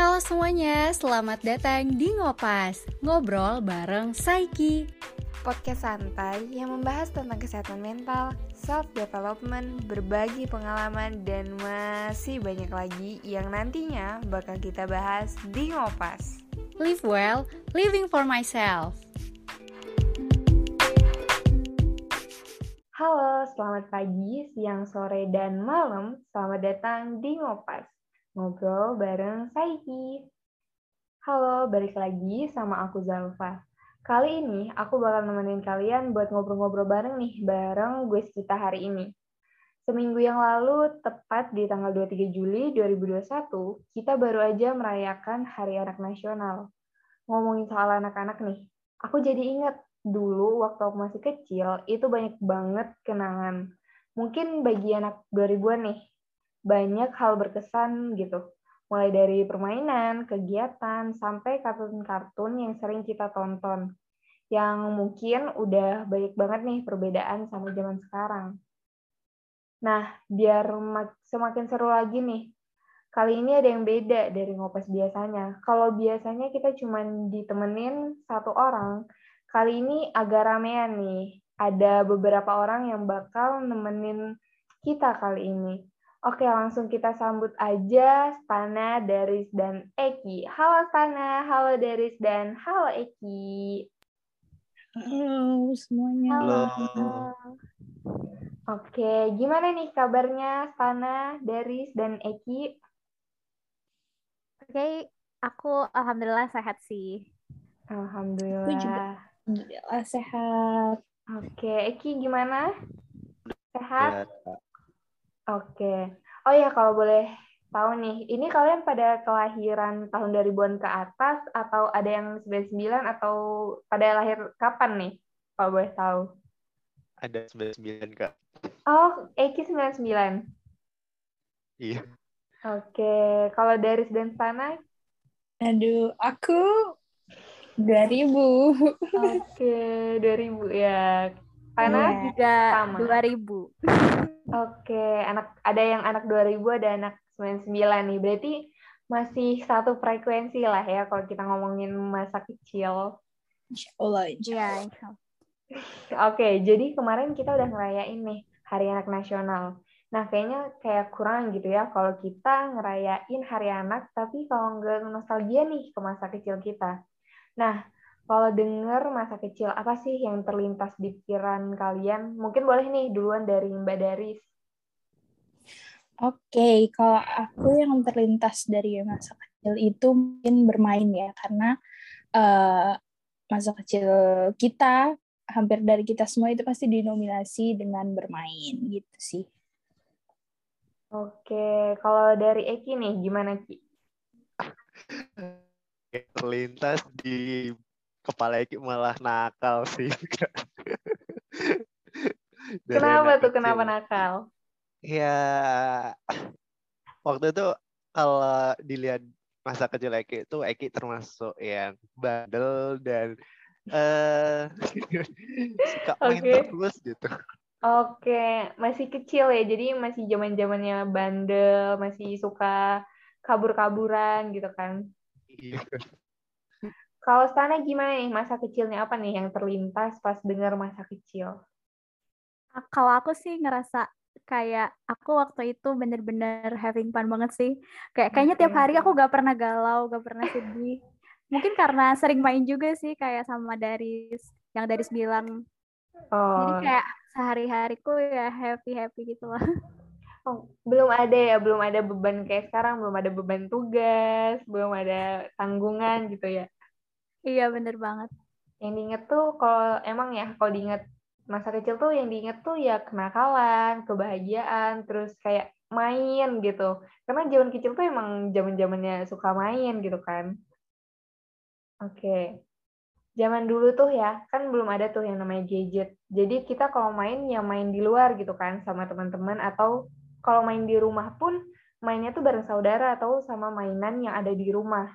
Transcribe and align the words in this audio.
Halo 0.00 0.16
semuanya, 0.16 0.88
selamat 0.96 1.44
datang 1.44 2.00
di 2.00 2.08
Ngopas, 2.16 2.88
ngobrol 3.04 3.60
bareng 3.60 4.16
Saiki. 4.16 4.88
Podcast 5.44 5.84
santai 5.84 6.48
yang 6.48 6.72
membahas 6.72 7.12
tentang 7.12 7.36
kesehatan 7.36 7.84
mental, 7.84 8.32
self-development, 8.56 9.84
berbagi 9.84 10.48
pengalaman, 10.48 11.20
dan 11.28 11.52
masih 11.60 12.40
banyak 12.40 12.72
lagi 12.72 13.20
yang 13.20 13.52
nantinya 13.52 14.24
bakal 14.32 14.56
kita 14.56 14.88
bahas 14.88 15.36
di 15.52 15.68
Ngopas. 15.68 16.40
Live 16.80 17.04
well, 17.04 17.44
living 17.76 18.08
for 18.08 18.24
myself. 18.24 18.96
Halo, 22.96 23.44
selamat 23.52 23.92
pagi, 23.92 24.48
siang, 24.56 24.88
sore, 24.88 25.28
dan 25.28 25.60
malam. 25.60 26.24
Selamat 26.32 26.60
datang 26.64 27.20
di 27.20 27.36
Ngopas 27.36 27.99
ngobrol 28.30 28.94
bareng 28.94 29.50
Saiki. 29.50 30.22
Halo, 31.26 31.66
balik 31.66 31.98
lagi 31.98 32.46
sama 32.54 32.86
aku 32.86 33.02
Zalfa. 33.02 33.66
Kali 34.06 34.40
ini 34.40 34.70
aku 34.70 35.02
bakal 35.02 35.26
nemenin 35.26 35.60
kalian 35.60 36.14
buat 36.14 36.30
ngobrol-ngobrol 36.30 36.86
bareng 36.86 37.18
nih, 37.18 37.42
bareng 37.42 38.06
gue 38.06 38.22
kita 38.30 38.54
hari 38.54 38.86
ini. 38.86 39.10
Seminggu 39.82 40.22
yang 40.22 40.38
lalu, 40.38 41.02
tepat 41.02 41.50
di 41.50 41.66
tanggal 41.66 41.90
23 41.90 42.30
Juli 42.30 42.70
2021, 42.70 43.98
kita 43.98 44.14
baru 44.14 44.40
aja 44.46 44.78
merayakan 44.78 45.42
Hari 45.44 45.82
Anak 45.82 45.98
Nasional. 45.98 46.70
Ngomongin 47.26 47.66
soal 47.66 47.98
anak-anak 47.98 48.38
nih, 48.46 48.62
aku 49.02 49.18
jadi 49.20 49.42
inget 49.42 49.76
dulu 50.06 50.62
waktu 50.62 50.80
aku 50.86 50.96
masih 50.96 51.20
kecil, 51.20 51.82
itu 51.90 52.06
banyak 52.06 52.38
banget 52.38 52.94
kenangan. 53.02 53.74
Mungkin 54.14 54.62
bagi 54.62 54.94
anak 54.94 55.26
2000-an 55.34 55.80
nih, 55.90 55.98
banyak 56.60 57.10
hal 57.16 57.36
berkesan 57.40 58.16
gitu. 58.16 58.52
Mulai 58.90 59.10
dari 59.14 59.38
permainan, 59.46 60.26
kegiatan, 60.26 61.14
sampai 61.14 61.62
kartun-kartun 61.62 62.52
yang 62.58 62.74
sering 62.82 63.06
kita 63.06 63.30
tonton. 63.30 63.94
Yang 64.50 64.78
mungkin 64.90 65.40
udah 65.54 66.10
banyak 66.10 66.34
banget 66.34 66.60
nih 66.66 66.78
perbedaan 66.82 67.46
sama 67.46 67.70
zaman 67.70 68.02
sekarang. 68.02 68.58
Nah, 69.80 70.10
biar 70.28 70.68
semakin 71.24 71.64
seru 71.70 71.88
lagi 71.88 72.18
nih, 72.20 72.50
kali 73.14 73.40
ini 73.40 73.56
ada 73.56 73.68
yang 73.70 73.86
beda 73.86 74.28
dari 74.34 74.52
ngopas 74.52 74.90
biasanya. 74.90 75.62
Kalau 75.64 75.94
biasanya 75.96 76.52
kita 76.52 76.76
cuma 76.76 77.00
ditemenin 77.30 78.26
satu 78.28 78.52
orang, 78.52 79.06
kali 79.48 79.80
ini 79.80 80.10
agak 80.12 80.44
ramean 80.50 81.00
nih. 81.00 81.40
Ada 81.60 82.04
beberapa 82.08 82.56
orang 82.58 82.88
yang 82.88 83.04
bakal 83.04 83.62
nemenin 83.62 84.36
kita 84.82 85.16
kali 85.20 85.46
ini. 85.46 85.74
Oke, 86.20 86.44
langsung 86.44 86.92
kita 86.92 87.16
sambut 87.16 87.48
aja 87.56 88.36
Stana, 88.44 89.00
Daris, 89.00 89.48
dan 89.56 89.88
Eki. 89.96 90.44
Halo 90.52 90.84
Stana, 90.92 91.48
halo 91.48 91.80
Daris, 91.80 92.12
dan 92.20 92.60
halo 92.60 92.92
Eki. 92.92 93.88
Halo 95.00 95.72
semuanya. 95.72 96.68
Halo. 96.76 97.32
Oke, 98.68 99.32
gimana 99.40 99.72
nih 99.72 99.96
kabarnya 99.96 100.68
Stana, 100.76 101.40
Daris, 101.40 101.88
dan 101.96 102.20
Eki? 102.20 102.76
Oke, 104.68 105.08
aku 105.40 105.88
alhamdulillah 105.88 106.52
sehat 106.52 106.84
sih. 106.84 107.24
Alhamdulillah. 107.88 108.68
Aku 108.68 108.72
juga 108.76 109.04
alhamdulillah 109.48 110.04
sehat. 110.04 110.96
Oke, 111.32 111.96
Eki 111.96 112.20
gimana? 112.20 112.76
Sehat? 113.72 114.28
Oke. 115.50 116.14
Oh 116.46 116.54
ya, 116.54 116.70
kalau 116.70 116.94
boleh 116.94 117.26
tahu 117.74 117.98
nih, 117.98 118.26
ini 118.30 118.46
kalian 118.46 118.86
pada 118.86 119.18
kelahiran 119.26 120.06
tahun 120.14 120.30
2000-an 120.30 120.78
ke 120.78 120.86
atas 120.86 121.42
atau 121.50 121.90
ada 121.90 122.06
yang 122.06 122.26
99 122.46 123.04
atau 123.18 123.34
pada 123.90 124.22
lahir 124.22 124.54
kapan 124.62 124.90
nih? 124.94 125.12
Kalau 125.58 125.70
boleh 125.74 125.90
tahu. 125.98 126.20
Ada 127.18 127.50
99, 127.50 128.14
Kak. 128.14 128.32
Oh, 128.86 129.28
Eki 129.34 129.66
99. 129.66 130.46
Iya. 131.82 132.00
Oke, 132.60 133.14
kalau 133.56 133.74
Daris 133.80 134.08
dan 134.12 134.36
Stana? 134.36 134.76
Aduh, 135.60 136.12
aku 136.20 136.60
2000. 137.76 138.76
Oke, 139.18 139.76
2000 140.22 140.68
ya. 140.70 141.32
Stana 141.80 142.04
Iya, 142.04 142.20
juga 142.28 142.54
sama. 142.76 142.96
2000. 143.00 143.72
Oke, 144.68 145.06
anak 145.24 145.46
ada 145.64 145.82
yang 145.82 146.02
anak 146.04 146.24
2000 146.28 146.76
ada 146.76 146.88
anak 147.00 147.14
99 147.40 148.04
nih. 148.04 148.18
Berarti 148.20 148.52
masih 149.08 149.50
satu 149.64 149.96
frekuensi 149.96 150.60
lah 150.62 150.84
ya 150.84 151.08
kalau 151.08 151.24
kita 151.24 151.40
ngomongin 151.40 151.96
masa 151.96 152.44
kecil. 152.44 153.16
Insya 153.72 153.90
Allah. 153.96 154.24
Iya. 154.28 154.68
Oke, 156.28 156.48
jadi 156.66 156.92
kemarin 156.92 157.32
kita 157.32 157.56
udah 157.56 157.68
ngerayain 157.70 158.20
nih 158.20 158.44
Hari 158.68 158.86
Anak 158.92 159.08
Nasional. 159.08 159.80
Nah, 160.10 160.26
kayaknya 160.26 160.74
kayak 160.82 161.14
kurang 161.14 161.54
gitu 161.54 161.70
ya 161.70 161.86
kalau 161.94 162.18
kita 162.18 162.74
ngerayain 162.74 163.42
Hari 163.46 163.70
Anak, 163.70 164.10
tapi 164.12 164.50
kalau 164.50 164.82
nggak 164.82 165.06
nostalgia 165.06 165.62
nih 165.64 165.94
ke 165.94 165.98
masa 166.02 166.26
kecil 166.28 166.58
kita. 166.58 167.06
Nah, 167.54 167.86
kalau 168.30 168.54
denger 168.54 169.10
masa 169.10 169.42
kecil, 169.42 169.74
apa 169.74 169.98
sih 170.06 170.22
yang 170.22 170.46
terlintas 170.46 170.94
di 171.02 171.10
pikiran 171.18 171.74
kalian? 171.74 172.38
Mungkin 172.38 172.62
boleh 172.62 172.86
nih 172.86 173.10
duluan 173.10 173.42
dari 173.42 173.74
Mbak 173.74 173.98
Daris. 173.98 174.38
Oke, 176.22 176.94
kalau 176.94 177.18
aku 177.18 177.74
yang 177.74 178.06
terlintas 178.06 178.70
dari 178.70 179.02
masa 179.02 179.34
kecil 179.34 179.74
itu 179.74 180.14
mungkin 180.14 180.62
bermain 180.62 181.10
ya, 181.10 181.34
karena 181.34 181.74
uh, 182.30 182.94
masa 183.50 183.74
kecil 183.82 184.06
kita, 184.54 185.18
hampir 185.50 185.82
dari 185.82 186.06
kita 186.06 186.22
semua 186.30 186.54
itu 186.54 186.62
pasti 186.62 186.86
dinominasi 186.86 187.82
dengan 187.82 188.14
bermain 188.14 188.78
gitu 188.94 189.18
sih. 189.18 189.44
Oke, 191.10 191.98
kalau 191.98 192.38
dari 192.38 192.78
Eki 192.78 192.94
nih, 192.94 193.14
gimana 193.26 193.58
Ki? 193.58 193.74
Terlintas 196.38 197.02
di 197.18 197.74
kepala 198.20 198.60
Eki 198.60 198.76
malah 198.80 199.16
nakal 199.18 199.84
sih. 199.88 200.10
Kenapa 202.86 203.40
tuh, 203.40 203.50
kenapa 203.50 203.82
nakal? 203.82 204.32
Ya, 205.00 206.12
waktu 207.24 207.56
itu 207.56 207.66
kalau 208.12 208.76
dilihat 208.84 209.24
masa 209.64 209.88
kecil 209.88 210.12
Eki 210.12 210.44
itu 210.44 210.58
Eki 210.60 210.92
termasuk 210.92 211.56
yang 211.56 211.96
bandel 212.12 213.00
dan 213.00 213.36
uh, 213.88 214.68
suka 215.92 216.12
main 216.20 216.44
Oke. 216.44 216.52
terus 216.68 216.96
gitu. 217.00 217.28
Oke, 217.80 218.76
masih 218.76 219.08
kecil 219.08 219.48
ya, 219.48 219.64
jadi 219.64 219.96
masih 219.96 220.28
zaman 220.28 220.52
zamannya 220.52 221.08
bandel, 221.08 221.96
masih 221.96 222.36
suka 222.36 223.00
kabur-kaburan 223.40 224.52
gitu 224.52 224.68
kan. 224.76 225.08
Iya. 225.48 225.80
Kalau 227.24 227.44
Stana 227.52 227.76
gimana 227.88 228.12
nih 228.20 228.30
masa 228.38 228.54
kecilnya 228.62 228.98
apa 229.04 229.14
nih 229.22 229.32
yang 229.38 229.48
terlintas 229.54 230.12
pas 230.24 230.38
dengar 230.48 230.72
masa 230.82 231.02
kecil? 231.10 231.48
Ah, 232.74 232.84
Kalau 232.94 233.12
aku 233.18 233.30
sih 233.42 233.54
ngerasa 233.62 233.98
kayak 234.50 234.86
aku 235.10 235.30
waktu 235.42 235.60
itu 235.74 235.88
bener-bener 236.00 236.70
having 236.82 237.08
fun 237.14 237.26
banget 237.32 237.50
sih. 237.58 237.70
Kayak 238.14 238.30
kayaknya 238.34 238.56
tiap 238.60 238.74
hari 238.80 238.92
aku 238.98 239.08
gak 239.20 239.30
pernah 239.34 239.54
galau, 239.62 240.00
gak 240.12 240.22
pernah 240.26 240.46
sedih. 240.54 241.02
Mungkin 241.52 241.72
karena 241.80 242.02
sering 242.20 242.40
main 242.46 242.62
juga 242.70 242.88
sih 242.94 243.12
kayak 243.18 243.42
sama 243.50 243.74
Daris, 243.82 244.42
yang 244.74 244.86
Daris 244.90 245.10
bilang. 245.10 245.46
Jadi 246.58 246.72
Oh, 246.72 246.80
kayak 246.82 247.06
sehari-hariku 247.34 248.10
ya 248.20 248.46
happy-happy 248.50 249.20
gitu 249.34 249.46
lah. 249.52 249.62
oh, 250.48 250.58
belum 250.88 251.08
ada 251.12 251.36
ya, 251.36 251.54
belum 251.64 251.80
ada 251.88 252.00
beban 252.08 252.36
kayak 252.48 252.64
sekarang, 252.68 252.94
belum 253.00 253.14
ada 253.20 253.30
beban 253.36 253.62
tugas, 253.72 254.56
belum 254.72 254.90
ada 255.00 255.48
tanggungan 255.58 256.18
gitu 256.32 256.46
ya. 256.48 256.64
Iya 257.46 257.72
bener 257.72 257.96
banget. 257.96 258.28
Yang 258.80 258.92
diinget 258.96 259.22
tuh 259.28 259.44
kalau 259.60 260.00
emang 260.04 260.36
ya 260.36 260.56
kalau 260.56 260.70
diinget 260.72 261.02
masa 261.48 261.68
kecil 261.74 261.96
tuh 261.96 262.12
yang 262.14 262.28
diinget 262.32 262.60
tuh 262.62 262.76
ya 262.76 263.00
kenakalan, 263.02 264.04
kebahagiaan, 264.08 265.04
terus 265.08 265.34
kayak 265.44 265.72
main 265.90 266.62
gitu. 266.62 267.02
Karena 267.26 267.42
zaman 267.50 267.68
kecil 267.74 267.92
tuh 267.98 268.04
emang 268.06 268.54
zaman-zamannya 268.54 269.26
suka 269.26 269.50
main 269.56 269.98
gitu 270.04 270.18
kan. 270.22 270.56
Oke. 272.00 272.62
Zaman 273.34 273.66
dulu 273.70 273.94
tuh 273.96 274.10
ya, 274.12 274.42
kan 274.52 274.68
belum 274.68 274.88
ada 274.90 275.08
tuh 275.10 275.24
yang 275.24 275.40
namanya 275.40 275.64
gadget. 275.64 276.14
Jadi 276.28 276.66
kita 276.68 276.92
kalau 276.92 277.10
main 277.14 277.46
ya 277.48 277.64
main 277.64 277.88
di 277.90 278.00
luar 278.02 278.36
gitu 278.36 278.52
kan 278.54 278.84
sama 278.84 279.08
teman-teman 279.08 279.58
atau 279.58 280.10
kalau 280.44 280.64
main 280.64 280.84
di 280.84 280.96
rumah 280.96 281.36
pun 281.40 281.56
mainnya 282.00 282.32
tuh 282.32 282.40
bareng 282.40 282.64
saudara 282.64 283.16
atau 283.16 283.44
sama 283.44 283.68
mainan 283.70 284.24
yang 284.24 284.34
ada 284.34 284.52
di 284.54 284.72
rumah. 284.72 285.12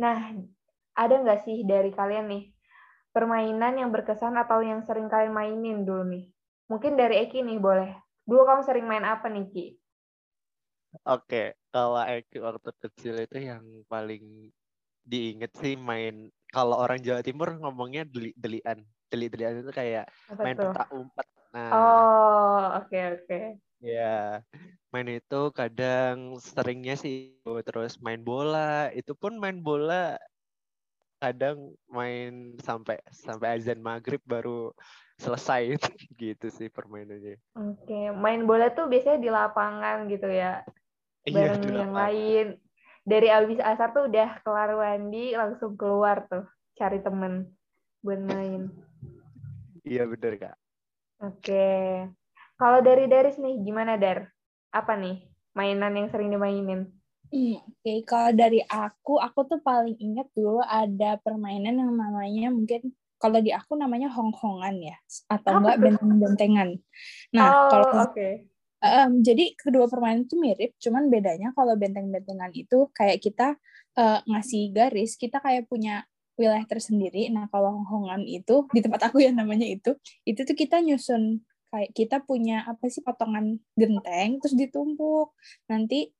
Nah, 0.00 0.32
ada 0.96 1.14
nggak 1.22 1.40
sih 1.46 1.64
dari 1.64 1.90
kalian 1.92 2.26
nih 2.32 2.44
permainan 3.14 3.74
yang 3.80 3.90
berkesan 3.94 4.34
atau 4.40 4.60
yang 4.64 4.80
sering 4.86 5.08
kalian 5.12 5.34
mainin 5.36 5.78
dulu 5.88 6.04
nih? 6.08 6.24
Mungkin 6.70 6.96
dari 7.00 7.20
Eki 7.28 7.44
nih 7.44 7.58
boleh. 7.60 7.90
Dulu 8.28 8.42
kamu 8.48 8.62
sering 8.64 8.86
main 8.88 9.04
apa 9.04 9.26
nih 9.28 9.46
Ki? 9.52 9.66
Oke, 11.08 11.36
kalau 11.72 12.02
Eki 12.04 12.36
waktu 12.46 12.70
kecil 12.84 13.14
itu 13.24 13.36
yang 13.48 13.64
paling 13.92 14.22
diinget 15.10 15.52
sih 15.60 15.74
main 15.90 16.14
kalau 16.54 16.76
orang 16.84 16.98
Jawa 17.06 17.20
Timur 17.26 17.48
ngomongnya 17.62 18.02
deli-delian. 18.12 18.78
Deli-delian 19.10 19.54
itu 19.62 19.72
kayak 19.80 20.04
Apa 20.30 20.42
main 20.44 20.58
petak 20.62 20.86
umpet. 20.92 21.26
Nah, 21.54 21.72
Oh, 21.72 22.60
oke 22.80 22.98
oke. 23.16 23.38
ya 23.82 24.40
main 24.92 25.08
itu 25.18 25.36
kadang 25.58 26.16
seringnya 26.38 26.94
sih 27.02 27.14
terus 27.66 27.92
main 28.04 28.20
bola. 28.28 28.58
Itu 28.98 29.12
pun 29.22 29.32
main 29.42 29.58
bola 29.66 29.94
kadang 31.22 31.70
main 31.86 32.58
sampai 32.58 32.98
sampai 33.14 33.54
azan 33.54 33.78
maghrib 33.78 34.18
baru 34.26 34.74
selesai 35.22 35.78
gitu 36.18 36.50
sih 36.50 36.66
permainannya. 36.66 37.38
Oke, 37.54 38.10
main 38.10 38.42
bola 38.42 38.74
tuh 38.74 38.90
biasanya 38.90 39.22
di 39.22 39.30
lapangan 39.30 40.10
gitu 40.10 40.26
ya, 40.26 40.66
Iya, 41.22 41.34
bareng 41.54 41.62
di 41.62 41.74
yang 41.78 41.94
lain. 41.94 42.46
Dari 43.06 43.28
abis 43.30 43.62
asar 43.62 43.94
tuh 43.94 44.10
udah 44.10 44.42
kelar 44.42 44.74
mandi, 44.74 45.38
langsung 45.38 45.78
keluar 45.78 46.26
tuh, 46.26 46.42
cari 46.74 46.98
temen 46.98 47.54
buat 48.02 48.18
main. 48.18 48.66
Iya 49.82 50.06
bener 50.06 50.38
kak. 50.38 50.54
Oke. 51.18 52.06
Kalau 52.54 52.78
dari 52.86 53.10
Daris 53.10 53.34
nih, 53.34 53.66
gimana 53.66 53.98
Dar? 53.98 54.30
Apa 54.70 54.94
nih 54.94 55.26
mainan 55.58 55.98
yang 55.98 56.06
sering 56.06 56.30
dimainin? 56.30 56.86
Hmm, 57.32 57.56
Oke, 57.64 58.04
kalau 58.04 58.30
dari 58.36 58.60
aku, 58.68 59.16
aku 59.16 59.40
tuh 59.48 59.60
paling 59.64 59.96
ingat 59.96 60.28
dulu 60.36 60.60
ada 60.60 61.16
permainan 61.24 61.80
yang 61.80 61.92
namanya 61.96 62.52
mungkin 62.52 62.92
kalau 63.16 63.40
di 63.40 63.48
aku 63.54 63.72
namanya 63.78 64.12
hong-hongan 64.12 64.76
ya, 64.82 64.96
atau 65.32 65.56
Apa 65.56 65.58
enggak 65.62 65.78
benteng-bentengan. 65.80 66.68
Nah, 67.32 67.48
oh, 67.48 67.68
kalau 67.72 67.88
oke. 68.04 68.28
Em, 68.82 69.12
jadi 69.22 69.54
kedua 69.54 69.86
permainan 69.88 70.26
itu 70.26 70.36
mirip, 70.36 70.74
cuman 70.76 71.06
bedanya 71.08 71.54
kalau 71.54 71.72
benteng-bentengan 71.78 72.50
itu 72.52 72.90
kayak 72.92 73.22
kita 73.22 73.56
eh, 73.96 74.18
ngasih 74.28 74.74
garis, 74.74 75.16
kita 75.16 75.40
kayak 75.40 75.70
punya 75.70 76.04
wilayah 76.36 76.66
tersendiri. 76.68 77.30
Nah, 77.32 77.48
kalau 77.48 77.80
hongkongan 77.80 78.26
itu 78.28 78.66
di 78.74 78.80
tempat 78.84 79.08
aku 79.08 79.22
yang 79.24 79.38
namanya 79.38 79.64
itu, 79.70 79.96
itu 80.28 80.42
tuh 80.42 80.56
kita 80.58 80.82
nyusun 80.82 81.40
kayak 81.72 81.90
kita 81.96 82.20
punya 82.20 82.68
apa 82.68 82.84
sih 82.92 83.00
potongan 83.00 83.56
genteng 83.78 84.36
terus 84.44 84.52
ditumpuk. 84.52 85.32
Nanti 85.72 86.12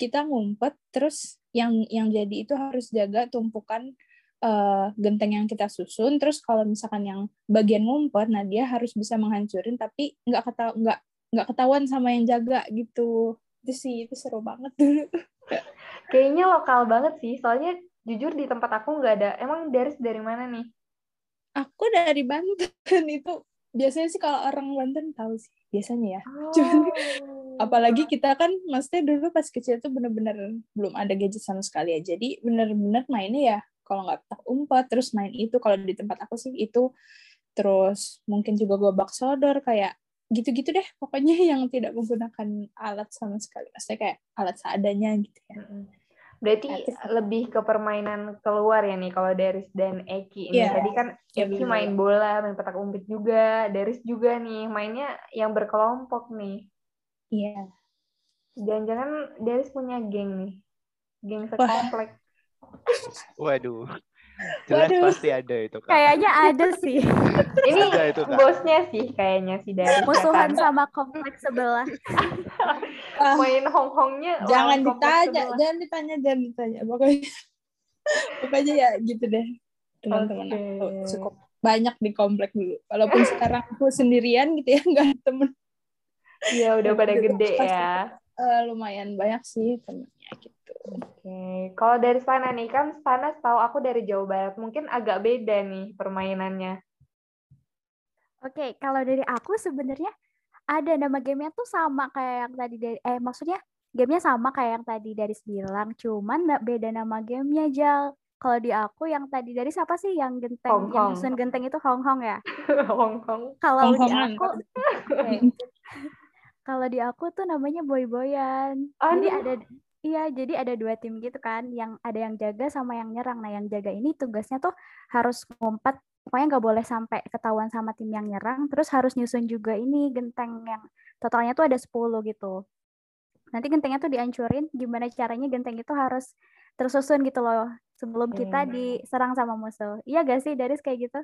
kita 0.00 0.24
ngumpet 0.24 0.72
terus 0.88 1.36
yang 1.52 1.84
yang 1.92 2.08
jadi 2.08 2.36
itu 2.48 2.56
harus 2.56 2.88
jaga 2.88 3.28
tumpukan 3.28 3.92
eh, 4.40 4.86
genteng 4.96 5.36
yang 5.36 5.46
kita 5.46 5.68
susun. 5.68 6.16
Terus 6.16 6.40
kalau 6.40 6.64
misalkan 6.64 7.04
yang 7.04 7.20
bagian 7.44 7.84
ngumpet, 7.84 8.32
nah 8.32 8.40
dia 8.48 8.64
harus 8.64 8.96
bisa 8.96 9.20
menghancurin 9.20 9.76
tapi 9.76 10.16
nggak 10.24 10.42
kata 10.48 10.64
nggak 10.80 10.98
nggak 11.36 11.46
ketahuan 11.52 11.84
sama 11.84 12.16
yang 12.16 12.24
jaga 12.24 12.64
gitu 12.72 13.36
itu 13.60 13.72
sih 13.76 13.94
itu 14.08 14.16
seru 14.16 14.40
banget 14.40 14.72
dulu 14.80 15.04
Kayaknya 16.10 16.44
lokal 16.48 16.88
banget 16.88 17.20
sih, 17.20 17.36
soalnya 17.38 17.76
jujur 18.08 18.32
di 18.32 18.48
tempat 18.48 18.82
aku 18.82 18.98
nggak 18.98 19.14
ada. 19.20 19.30
Emang 19.38 19.68
Daris 19.70 19.94
dari 20.00 20.18
mana 20.18 20.48
nih? 20.48 20.64
aku 21.54 21.84
dari 21.90 22.22
Banten 22.22 22.70
itu 23.18 23.32
biasanya 23.70 24.08
sih 24.10 24.20
kalau 24.22 24.50
orang 24.50 24.74
Banten 24.74 25.06
tahu 25.14 25.38
sih 25.38 25.50
biasanya 25.70 26.18
ya 26.18 26.22
Oh. 26.26 26.50
Cuman, 26.50 26.82
apalagi 27.60 28.08
kita 28.08 28.32
kan 28.40 28.48
maksudnya 28.72 29.04
dulu 29.04 29.28
pas 29.28 29.44
kecil 29.44 29.76
tuh 29.84 29.92
bener-bener 29.92 30.56
belum 30.72 30.96
ada 30.96 31.12
gadget 31.12 31.44
sama 31.44 31.60
sekali 31.60 31.92
ya 31.92 32.00
jadi 32.00 32.40
bener-bener 32.40 33.04
mainnya 33.12 33.42
ya 33.56 33.58
kalau 33.84 34.08
nggak 34.08 34.24
petak 34.24 34.40
umpet 34.48 34.84
terus 34.88 35.12
main 35.12 35.34
itu 35.34 35.60
kalau 35.60 35.76
di 35.76 35.92
tempat 35.92 36.24
aku 36.24 36.40
sih 36.40 36.56
itu 36.56 36.94
terus 37.52 38.24
mungkin 38.24 38.56
juga 38.56 38.80
gobak 38.80 39.12
sodor 39.12 39.60
kayak 39.60 39.98
gitu-gitu 40.30 40.70
deh 40.72 40.86
pokoknya 40.96 41.34
yang 41.52 41.68
tidak 41.68 41.92
menggunakan 41.92 42.70
alat 42.78 43.10
sama 43.12 43.36
sekali 43.36 43.68
maksudnya 43.74 43.98
kayak 43.98 44.16
alat 44.38 44.56
seadanya 44.56 45.10
gitu 45.20 45.40
ya. 45.50 45.60
Berarti 46.40 46.88
lebih 47.12 47.52
ke 47.52 47.60
permainan 47.60 48.40
keluar 48.40 48.80
ya 48.80 48.96
nih 48.96 49.12
kalau 49.12 49.36
Daris 49.36 49.68
dan 49.76 50.08
Eki 50.08 50.48
ini. 50.48 50.56
Iya. 50.56 50.72
Tadi 50.72 50.90
kan 50.96 51.06
Iya, 51.36 51.44
Eki 51.46 51.62
bener. 51.62 51.68
main 51.68 51.90
bola, 52.00 52.40
main 52.40 52.56
petak 52.56 52.80
umpet 52.80 53.04
juga, 53.04 53.68
Daris 53.68 54.00
juga 54.00 54.40
nih 54.40 54.64
mainnya 54.64 55.20
yang 55.36 55.52
berkelompok 55.52 56.32
nih. 56.32 56.69
Iya 57.30 57.66
Jangan-jangan 58.58 59.10
Daris 59.40 59.70
punya 59.70 59.96
geng 60.04 60.36
nih, 60.36 60.52
geng 61.22 61.46
sekomplek. 61.48 62.18
Waduh. 63.40 63.88
Jelas 64.64 64.88
Waduh. 64.88 65.02
pasti 65.12 65.28
ada 65.28 65.56
itu 65.60 65.76
kak. 65.80 65.88
Kayaknya 65.92 66.30
ada 66.32 66.66
sih 66.80 66.98
Ini 67.70 67.80
Ada 67.92 68.04
itu, 68.08 68.22
bosnya 68.26 68.78
sih 68.88 69.04
kayaknya 69.12 69.60
si 69.64 69.70
Daris. 69.76 70.00
ya 70.00 70.04
musuhan 70.04 70.50
kan? 70.52 70.58
sama 70.58 70.84
kompleks 70.90 71.40
sebelah. 71.44 71.84
Ah, 73.20 73.36
Main 73.40 73.68
hong-hongnya 73.68 74.44
jangan 74.48 74.80
ditanya, 74.80 75.42
sebelah. 75.44 75.56
jangan 75.60 75.76
ditanya, 75.76 76.14
jangan 76.24 76.40
ditanya. 76.40 76.80
Pokoknya, 76.88 77.28
pokoknya 78.44 78.72
ya 78.76 78.88
gitu 79.00 79.24
deh. 79.28 79.46
Teman-teman 80.00 80.46
Oke. 80.48 80.56
aku 80.56 80.86
cukup 81.04 81.34
banyak 81.60 81.94
di 82.00 82.10
komplek 82.12 82.50
dulu. 82.56 82.76
Walaupun 82.88 83.20
sekarang 83.28 83.62
aku 83.76 83.92
sendirian 83.92 84.56
gitu 84.56 84.68
ya, 84.72 84.82
nggak 84.82 85.04
ada 85.06 85.18
temen. 85.22 85.48
Iya 86.48 86.70
udah 86.80 86.92
pada 86.96 87.14
gede 87.14 87.50
Pasti. 87.60 87.68
ya. 87.68 87.92
Eh, 88.40 88.60
lumayan 88.72 89.20
banyak 89.20 89.42
sih 89.44 89.76
temennya 89.84 90.32
gitu. 90.40 90.72
Oke, 90.96 91.76
kalau 91.76 92.00
dari 92.00 92.24
Stana 92.24 92.48
nih 92.56 92.72
kan 92.72 92.96
Stana 93.04 93.36
tahu 93.36 93.60
aku 93.60 93.84
dari 93.84 94.08
Jawa 94.08 94.24
Barat, 94.24 94.54
mungkin 94.56 94.88
agak 94.88 95.20
beda 95.20 95.60
nih 95.60 95.92
permainannya. 95.92 96.80
Oke, 98.40 98.80
kalau 98.80 99.04
dari 99.04 99.20
aku 99.20 99.60
sebenarnya 99.60 100.08
ada 100.64 100.96
nama 100.96 101.20
gamenya 101.20 101.52
tuh 101.52 101.68
sama 101.68 102.08
kayak 102.08 102.48
yang 102.48 102.54
tadi 102.56 102.76
dari 102.80 102.98
eh 103.04 103.20
maksudnya 103.20 103.60
gamenya 103.92 104.22
sama 104.24 104.48
kayak 104.56 104.80
yang 104.80 104.86
tadi 104.88 105.10
dari 105.12 105.34
bilang, 105.44 105.92
cuman 105.92 106.40
beda 106.64 106.88
nama 106.88 107.20
gamenya 107.20 107.68
Jal. 107.68 108.16
Kalau 108.40 108.56
di 108.56 108.72
aku 108.72 109.04
yang 109.04 109.28
tadi 109.28 109.52
dari 109.52 109.68
siapa 109.68 110.00
sih 110.00 110.16
yang 110.16 110.40
genteng 110.40 110.72
Hong 110.72 110.88
yang 110.96 111.12
nyusun 111.12 111.36
genteng 111.36 111.68
itu 111.68 111.76
Hong 111.84 112.00
Hong 112.08 112.24
ya? 112.24 112.40
Hong-Hong. 112.88 113.60
Kalau 113.60 113.92
di 113.92 114.08
aku. 114.08 114.48
Kalau 116.70 116.86
di 116.86 117.02
aku 117.02 117.34
tuh 117.34 117.50
namanya 117.50 117.82
boy-boyan. 117.82 118.94
Jadi 119.02 119.26
Aduh. 119.26 119.42
ada 119.42 119.52
iya, 120.06 120.22
jadi 120.30 120.62
ada 120.62 120.78
dua 120.78 120.94
tim 120.94 121.18
gitu 121.18 121.34
kan, 121.42 121.66
yang 121.74 121.98
ada 122.06 122.14
yang 122.14 122.38
jaga 122.38 122.70
sama 122.70 122.94
yang 122.94 123.10
nyerang. 123.10 123.42
Nah, 123.42 123.50
yang 123.50 123.66
jaga 123.66 123.90
ini 123.90 124.14
tugasnya 124.14 124.62
tuh 124.62 124.70
harus 125.10 125.42
ngumpet, 125.58 125.98
pokoknya 126.22 126.46
nggak 126.46 126.62
boleh 126.62 126.84
sampai 126.86 127.26
ketahuan 127.26 127.66
sama 127.74 127.90
tim 127.98 128.06
yang 128.14 128.30
nyerang, 128.30 128.70
terus 128.70 128.86
harus 128.94 129.18
nyusun 129.18 129.50
juga 129.50 129.74
ini 129.74 130.14
genteng 130.14 130.62
yang 130.62 130.86
totalnya 131.18 131.58
tuh 131.58 131.66
ada 131.66 131.74
10 131.74 132.22
gitu. 132.22 132.62
Nanti 133.50 133.66
gentengnya 133.66 133.98
tuh 133.98 134.10
dihancurin, 134.14 134.70
gimana 134.70 135.10
caranya 135.10 135.50
genteng 135.50 135.74
itu 135.74 135.90
harus 135.90 136.38
tersusun 136.78 137.26
gitu 137.26 137.42
loh 137.42 137.66
sebelum 137.98 138.30
kita 138.30 138.70
diserang 138.70 139.34
sama 139.34 139.58
musuh. 139.58 139.98
Iya 140.06 140.22
gak 140.22 140.46
sih, 140.46 140.54
Daris 140.54 140.78
kayak 140.86 141.10
gitu? 141.10 141.20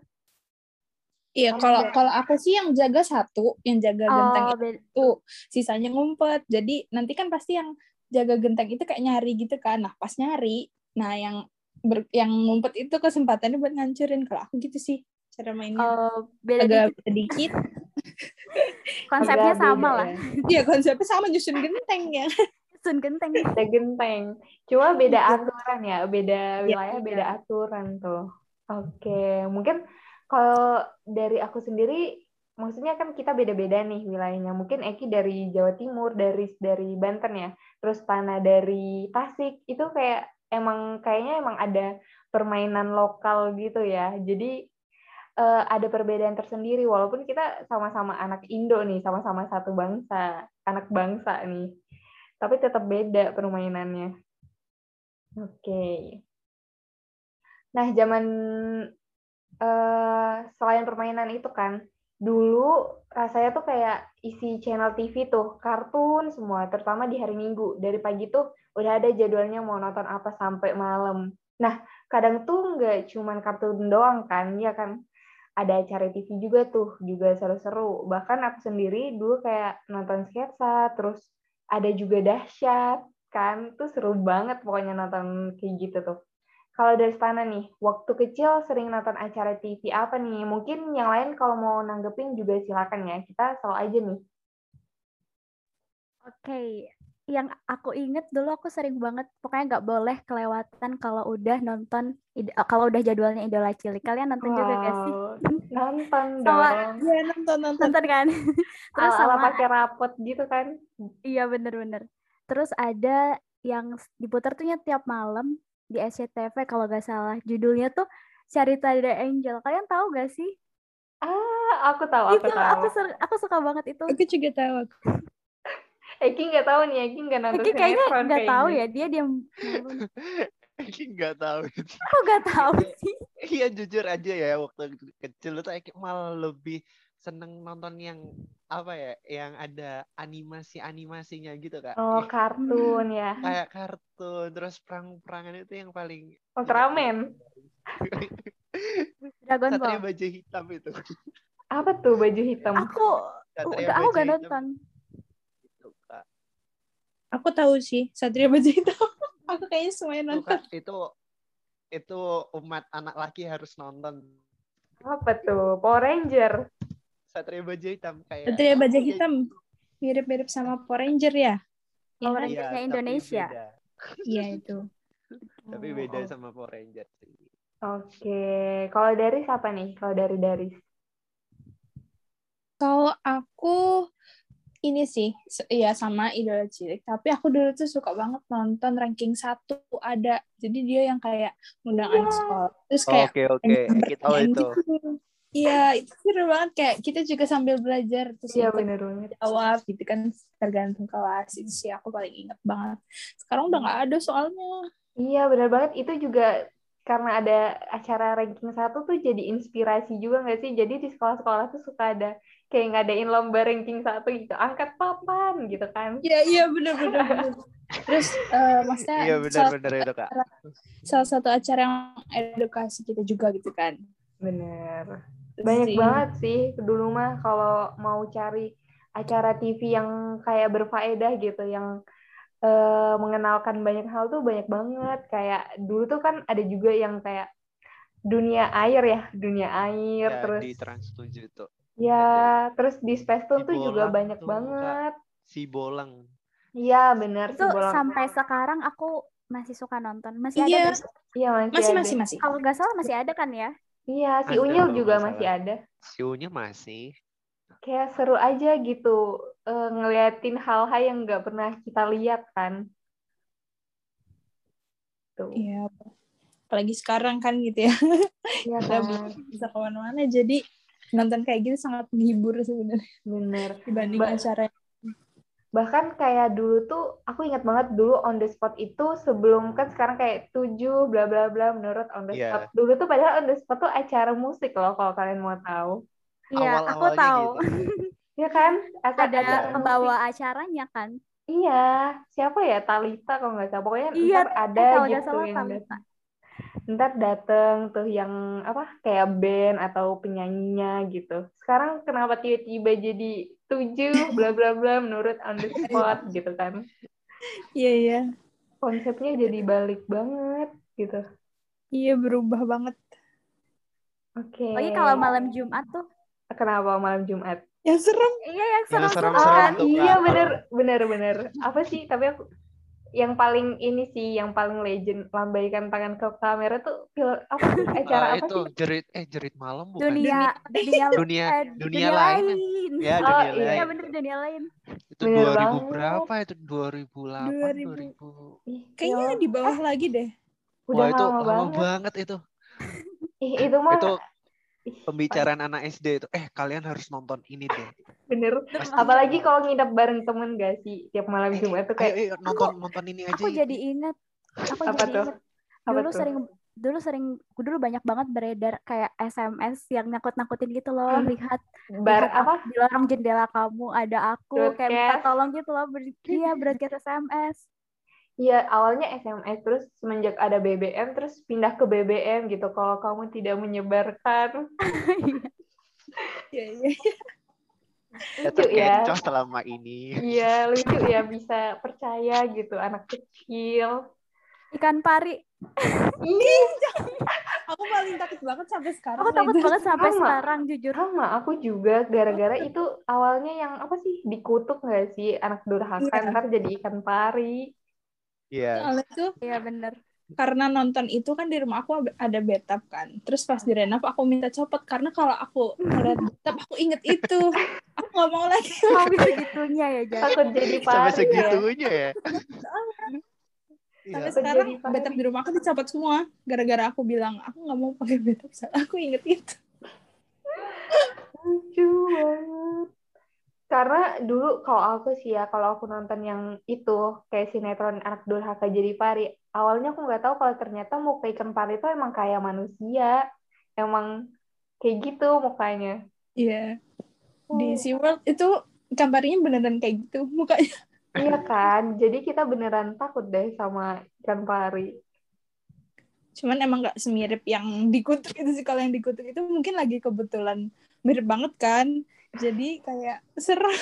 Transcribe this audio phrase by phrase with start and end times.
[1.36, 5.08] Iya, kalau kalau aku sih yang jaga satu, yang jaga genteng Oh, itu,
[5.52, 6.48] sisanya ngumpet.
[6.48, 7.76] Jadi nanti kan pasti yang
[8.08, 9.84] jaga genteng itu kayak nyari gitu kan.
[9.84, 11.44] Nah, pas nyari, nah yang
[11.84, 14.24] ber, yang ngumpet itu kesempatannya buat ngancurin.
[14.24, 15.04] Kalau aku gitu sih
[15.36, 15.84] cara mainnya.
[15.84, 16.96] Oh, beda Agak dikit.
[17.04, 17.52] beda dikit.
[19.12, 20.08] Konsepnya Agak sama beda lah.
[20.08, 20.18] ya.
[20.48, 22.26] Iya, konsepnya sama nyusun genteng ya.
[22.72, 23.32] Nyusun genteng.
[23.52, 24.22] Ada genteng.
[24.64, 25.34] Cuma beda Iya.
[25.36, 28.22] aturan ya, beda Iya, wilayah, beda aturan tuh.
[28.66, 29.84] Oke, mungkin
[30.26, 32.18] kalau dari aku sendiri,
[32.58, 34.52] maksudnya kan kita beda-beda nih wilayahnya.
[34.56, 37.50] Mungkin Eki dari Jawa Timur, dari dari Banten ya.
[37.78, 39.62] Terus Tana dari Tasik.
[39.70, 41.86] Itu kayak emang kayaknya emang ada
[42.34, 44.18] permainan lokal gitu ya.
[44.18, 44.66] Jadi
[45.38, 51.44] eh, ada perbedaan tersendiri walaupun kita sama-sama anak Indo nih, sama-sama satu bangsa, anak bangsa
[51.46, 51.70] nih.
[52.36, 54.16] Tapi tetap beda permainannya.
[55.36, 55.84] Oke.
[57.76, 58.24] Nah, zaman
[59.60, 61.82] eh, selain permainan itu kan,
[62.16, 67.80] dulu rasanya tuh kayak isi channel TV tuh, kartun semua, terutama di hari Minggu.
[67.80, 71.32] Dari pagi tuh udah ada jadwalnya mau nonton apa sampai malam.
[71.60, 71.74] Nah,
[72.08, 75.00] kadang tuh nggak cuman kartun doang kan, ya kan
[75.56, 78.04] ada acara TV juga tuh, juga seru-seru.
[78.04, 81.20] Bahkan aku sendiri dulu kayak nonton sketsa, terus
[81.66, 83.02] ada juga dahsyat
[83.34, 86.18] kan tuh seru banget pokoknya nonton kayak gitu tuh
[86.76, 91.32] kalau dari Stana nih waktu kecil sering nonton acara TV apa nih mungkin yang lain
[91.34, 94.20] kalau mau nanggepin juga silakan ya kita selalu aja nih
[96.26, 96.90] Oke,
[97.30, 102.18] yang aku inget dulu aku sering banget pokoknya nggak boleh kelewatan kalau udah nonton
[102.66, 104.02] kalau udah jadwalnya idola cilik.
[104.02, 105.14] Kalian nonton juga gak sih?
[105.14, 105.38] Wow,
[105.70, 107.82] nonton dong Iya nonton nonton.
[107.86, 108.26] Nonton kan?
[108.98, 110.66] Terus ala ala sama pakai rapot gitu kan
[111.22, 112.10] iya bener-bener.
[112.50, 117.38] Terus ada yang diputar tuh nya tiap malam di SCTV kalau gak salah.
[117.46, 118.06] Judulnya tuh
[118.46, 119.58] Cerita the Angel.
[119.62, 120.50] Kalian tahu gak sih?
[121.16, 124.04] ah aku tahu aku itu tahu aku ser- aku suka banget itu.
[124.04, 124.74] Aku juga tahu.
[126.16, 129.44] Eki nggak tahu nih Eki nggak nonton Oke, kayaknya nggak tahu ya dia diam.
[130.80, 131.60] Eki nggak tahu.
[131.76, 133.16] Aku nggak tahu sih.
[133.36, 136.80] Iya jujur aja ya waktu kecil tuh Eki malah lebih
[137.18, 138.18] seneng nonton yang
[138.66, 141.94] apa ya, yang ada animasi-animasinya gitu kak.
[141.96, 147.30] oh kartun ya Kayak kartun, terus perang-perangan itu yang paling Ultraman
[149.46, 150.04] Dragon Satria Ball.
[150.10, 150.90] Baja Hitam itu.
[151.66, 153.08] apa tuh baju hitam Aku
[153.50, 154.64] Satria udah aku gak nonton.
[155.62, 156.24] itu, Kak.
[157.34, 158.94] Aku tahu sih Satria Baja Hitam.
[159.50, 160.58] Aku kayaknya semuanya Itu, nonton.
[160.58, 160.98] Kak, itu
[161.86, 162.18] itu
[162.50, 164.18] umat anak laki harus nonton
[165.06, 166.66] apa tuh Power Ranger
[167.36, 169.32] Satria Baja Hitam kayak Satria Baja ya Hitam
[170.00, 171.54] mirip-mirip sama Power Ranger ya?
[172.16, 172.40] Iya Power?
[172.40, 173.46] Iya, Rangernya tapi Indonesia.
[174.24, 174.78] Iya itu.
[175.66, 176.24] Tapi beda oh.
[176.24, 177.34] sama Power Ranger sih.
[177.76, 178.40] oke
[178.88, 180.68] kalau dari siapa nih kalau dari dari
[182.80, 184.08] Kalau aku
[184.84, 185.32] ini sih,
[185.72, 187.00] iya sama idola cilik.
[187.04, 190.44] Tapi aku dulu tuh suka banget nonton ranking satu ada.
[190.60, 192.70] Jadi dia yang kayak ngundang anak sekolah.
[192.92, 193.76] Terus kayak Oke oke,
[194.12, 195.10] kita tahu bertanyaan itu.
[195.56, 200.02] Iya, itu seru banget kayak kita juga sambil belajar terus iya bener banget jawab gitu
[200.04, 200.20] kan
[200.60, 202.98] tergantung kelas itu sih aku paling inget banget.
[203.40, 204.92] Sekarang udah nggak ada soalnya.
[205.16, 206.68] iya bener banget itu juga
[207.06, 207.58] karena ada
[207.88, 212.30] acara ranking satu tuh jadi inspirasi juga nggak sih jadi di sekolah-sekolah tuh suka ada
[212.66, 217.52] kayak ngadain lomba ranking satu gitu angkat papan gitu kan Iya iya bener bener bener.
[218.02, 220.30] Terus eh, maksudnya Iya salah, benar-benar itu kak.
[221.06, 221.94] salah satu acara yang
[222.34, 223.94] edukasi kita juga gitu kan.
[224.36, 225.22] bener
[225.66, 226.58] banyak sih, banget sih
[226.88, 228.72] dulu mah kalau mau cari
[229.16, 230.08] acara TV yang
[230.44, 231.86] kayak berfaedah gitu yang
[232.64, 237.48] eh, mengenalkan banyak hal tuh banyak banget kayak dulu tuh kan ada juga yang kayak
[238.32, 241.70] dunia air ya dunia air Ya, terus di Trans 7 tuh.
[241.96, 242.14] ya
[242.76, 244.46] terus di Space Tune Di tuh juga banyak tuh,
[244.76, 244.98] Kak.
[245.00, 245.12] banget
[245.46, 246.12] Si Bolang.
[246.76, 249.04] iya benar Itu si bolang sampai sekarang aku
[249.54, 250.34] masih suka nonton.
[250.44, 250.76] Masih Iya.
[250.78, 250.90] ada
[251.38, 252.00] iya masih masih ada.
[252.00, 252.36] masih masih.
[252.42, 253.68] Kalau nggak salah masih ada kan ya?
[254.06, 255.74] Iya si Ada Unyil juga masih ada.
[256.00, 257.12] Sionya masih.
[257.82, 262.90] kayak seru aja gitu eh, ngeliatin hal-hal yang nggak pernah kita lihat kan.
[265.38, 265.52] Tuh.
[265.54, 265.86] Iya.
[266.66, 267.94] Apalagi sekarang kan gitu ya.
[268.66, 269.02] Iya kan.
[269.46, 270.26] bisa ke mana-mana.
[270.26, 270.66] Jadi
[271.14, 273.10] nonton kayak gitu sangat menghibur sebenarnya.
[273.22, 273.70] Bener.
[273.86, 274.66] Dibanding Ba- acara
[275.74, 280.16] bahkan kayak dulu tuh aku ingat banget dulu on the spot itu sebelum kan sekarang
[280.20, 282.46] kayak tujuh bla bla bla menurut on the Iya.
[282.46, 285.90] spot dulu tuh padahal on the spot tuh acara musik loh kalau kalian mau tahu
[286.54, 287.42] Iya, aku tahu.
[287.42, 287.58] gitu.
[288.42, 288.72] ya kan
[289.06, 289.74] Aca- Ada acara musik.
[289.74, 291.10] pembawa acaranya kan?
[291.50, 291.70] iya
[292.34, 295.94] siapa ya Talita kalau nggak salah pokoknya Iya, ada eh, gitu salah yang Talita.
[296.76, 301.48] Datang ntar dateng tuh yang apa kayak band atau penyanyinya gitu.
[301.56, 303.32] Sekarang kenapa tiba-tiba jadi
[303.66, 306.84] tujuh bla bla bla menurut on the spot gitu kan?
[307.72, 308.20] Iya iya.
[308.76, 311.20] Konsepnya jadi balik banget gitu.
[311.88, 312.96] Iya berubah banget.
[314.36, 314.76] Oke.
[314.76, 316.04] Lagi kalau malam Jumat tuh.
[316.52, 317.64] kenapa malam Jumat?
[317.82, 318.32] Yang serem.
[318.46, 319.72] Iya, yang Yang seru-seru serem-serem kan?
[319.82, 321.36] iya bener bener bener.
[321.62, 322.06] Apa sih?
[322.06, 322.46] Tapi aku
[323.16, 327.08] yang paling ini sih yang paling legend lambaikan tangan ke kamera tuh
[327.48, 330.04] apa sih acara Ah, apa itu sih jerit eh jerit malam bukan?
[330.12, 332.44] Dunia, dunia, Dunia eh, dunia lain.
[333.00, 333.72] Ya Oh, dunia iya.
[333.72, 333.88] Iya lain.
[333.90, 334.62] bener dunia lain.
[335.08, 335.90] Itu Bener 2000 banget.
[335.90, 336.54] berapa itu?
[336.68, 337.84] 2008 2000.
[337.88, 338.68] 2000.
[338.68, 340.28] Ih, kayaknya ya, di bawah lagi deh
[340.86, 342.36] udah Wah itu lama lama banget banget itu.
[343.42, 344.06] Ih, itu mah Itu
[345.04, 346.26] pembicaraan anak SD itu.
[346.30, 347.88] Eh kalian harus nonton ini deh.
[348.26, 352.00] bener Pasti- apalagi kalau nginep bareng temen gak sih tiap malam Eh, Jumat tuh Ayo,
[352.02, 353.34] kayak ayo nonton nonton ini aja.
[353.38, 354.16] Aku jadi ingat.
[354.66, 355.24] Aku Apa jadi tuh?
[355.30, 355.36] ingat.
[355.86, 356.36] apa Dulu tuh sering
[356.76, 357.24] dulu sering
[357.56, 361.24] dulu banyak banget beredar kayak SMS yang nakut-nakutin gitu loh Hmm.
[361.24, 365.24] lihat bar lihat apa di lorong jendela kamu ada aku kayak minta Broadcast.
[365.24, 367.56] tolong gitu loh ber iya broadcast SMS
[368.36, 372.68] Iya, awalnya SMS terus semenjak ada BBM terus pindah ke BBM gitu.
[372.76, 374.68] Kalau kamu tidak menyebarkan,
[376.52, 376.92] iya iya
[378.44, 379.04] lucu ya.
[379.16, 380.16] selama ini.
[380.20, 384.08] Iya, lucu ya bisa percaya gitu anak kecil.
[384.74, 385.40] Ikan pari.
[387.66, 389.20] Aku paling takut banget sampai sekarang.
[389.24, 390.20] Aku takut banget sampai Sama.
[390.20, 390.94] sekarang jujur.
[390.94, 396.30] Sama, aku juga gara-gara itu awalnya yang apa sih dikutuk nggak sih anak durhaka Iya.
[396.30, 397.72] ntar jadi ikan pari.
[398.48, 398.72] Iya.
[398.82, 399.92] Soalnya tuh Iya bener.
[400.26, 403.14] karena nonton itu kan di rumah aku ada bathtub kan.
[403.22, 407.38] Terus pas di renov aku minta copot karena kalau aku ngeliat bathtub aku inget itu.
[407.94, 408.70] Aku nggak mau lagi.
[408.82, 410.22] Sampai segitunya ya Jan.
[410.26, 411.14] Takut jadi Sampai pari ya.
[411.14, 412.10] segitunya ya.
[414.06, 414.30] Sampai Iya.
[414.30, 416.16] sekarang jadi bathtub di rumah aku dicopot semua.
[416.42, 418.50] Gara-gara aku bilang aku nggak mau pakai bathtub.
[418.50, 419.54] soalnya Aku inget itu.
[421.46, 422.88] Lucu banget.
[423.66, 428.70] Karena dulu kalau aku sih ya, kalau aku nonton yang itu, kayak sinetron anak durhaka
[428.70, 433.26] jadi pari, awalnya aku nggak tahu kalau ternyata muka ikan pari itu emang kayak manusia.
[433.76, 434.30] Emang
[434.80, 436.06] kayak gitu mukanya.
[436.32, 436.80] Iya.
[437.46, 437.78] Di Oh.
[437.78, 438.48] SeaWorld itu
[438.90, 440.76] gambarnya beneran kayak gitu mukanya.
[441.16, 441.96] Iya kan?
[441.96, 444.96] Jadi kita beneran takut deh sama ikan pari.
[446.36, 448.64] Cuman emang nggak semirip yang dikutuk itu sih.
[448.64, 450.68] Kalau yang dikutuk itu mungkin lagi kebetulan
[451.00, 451.88] mirip banget kan.
[452.36, 453.76] Jadi kayak serem.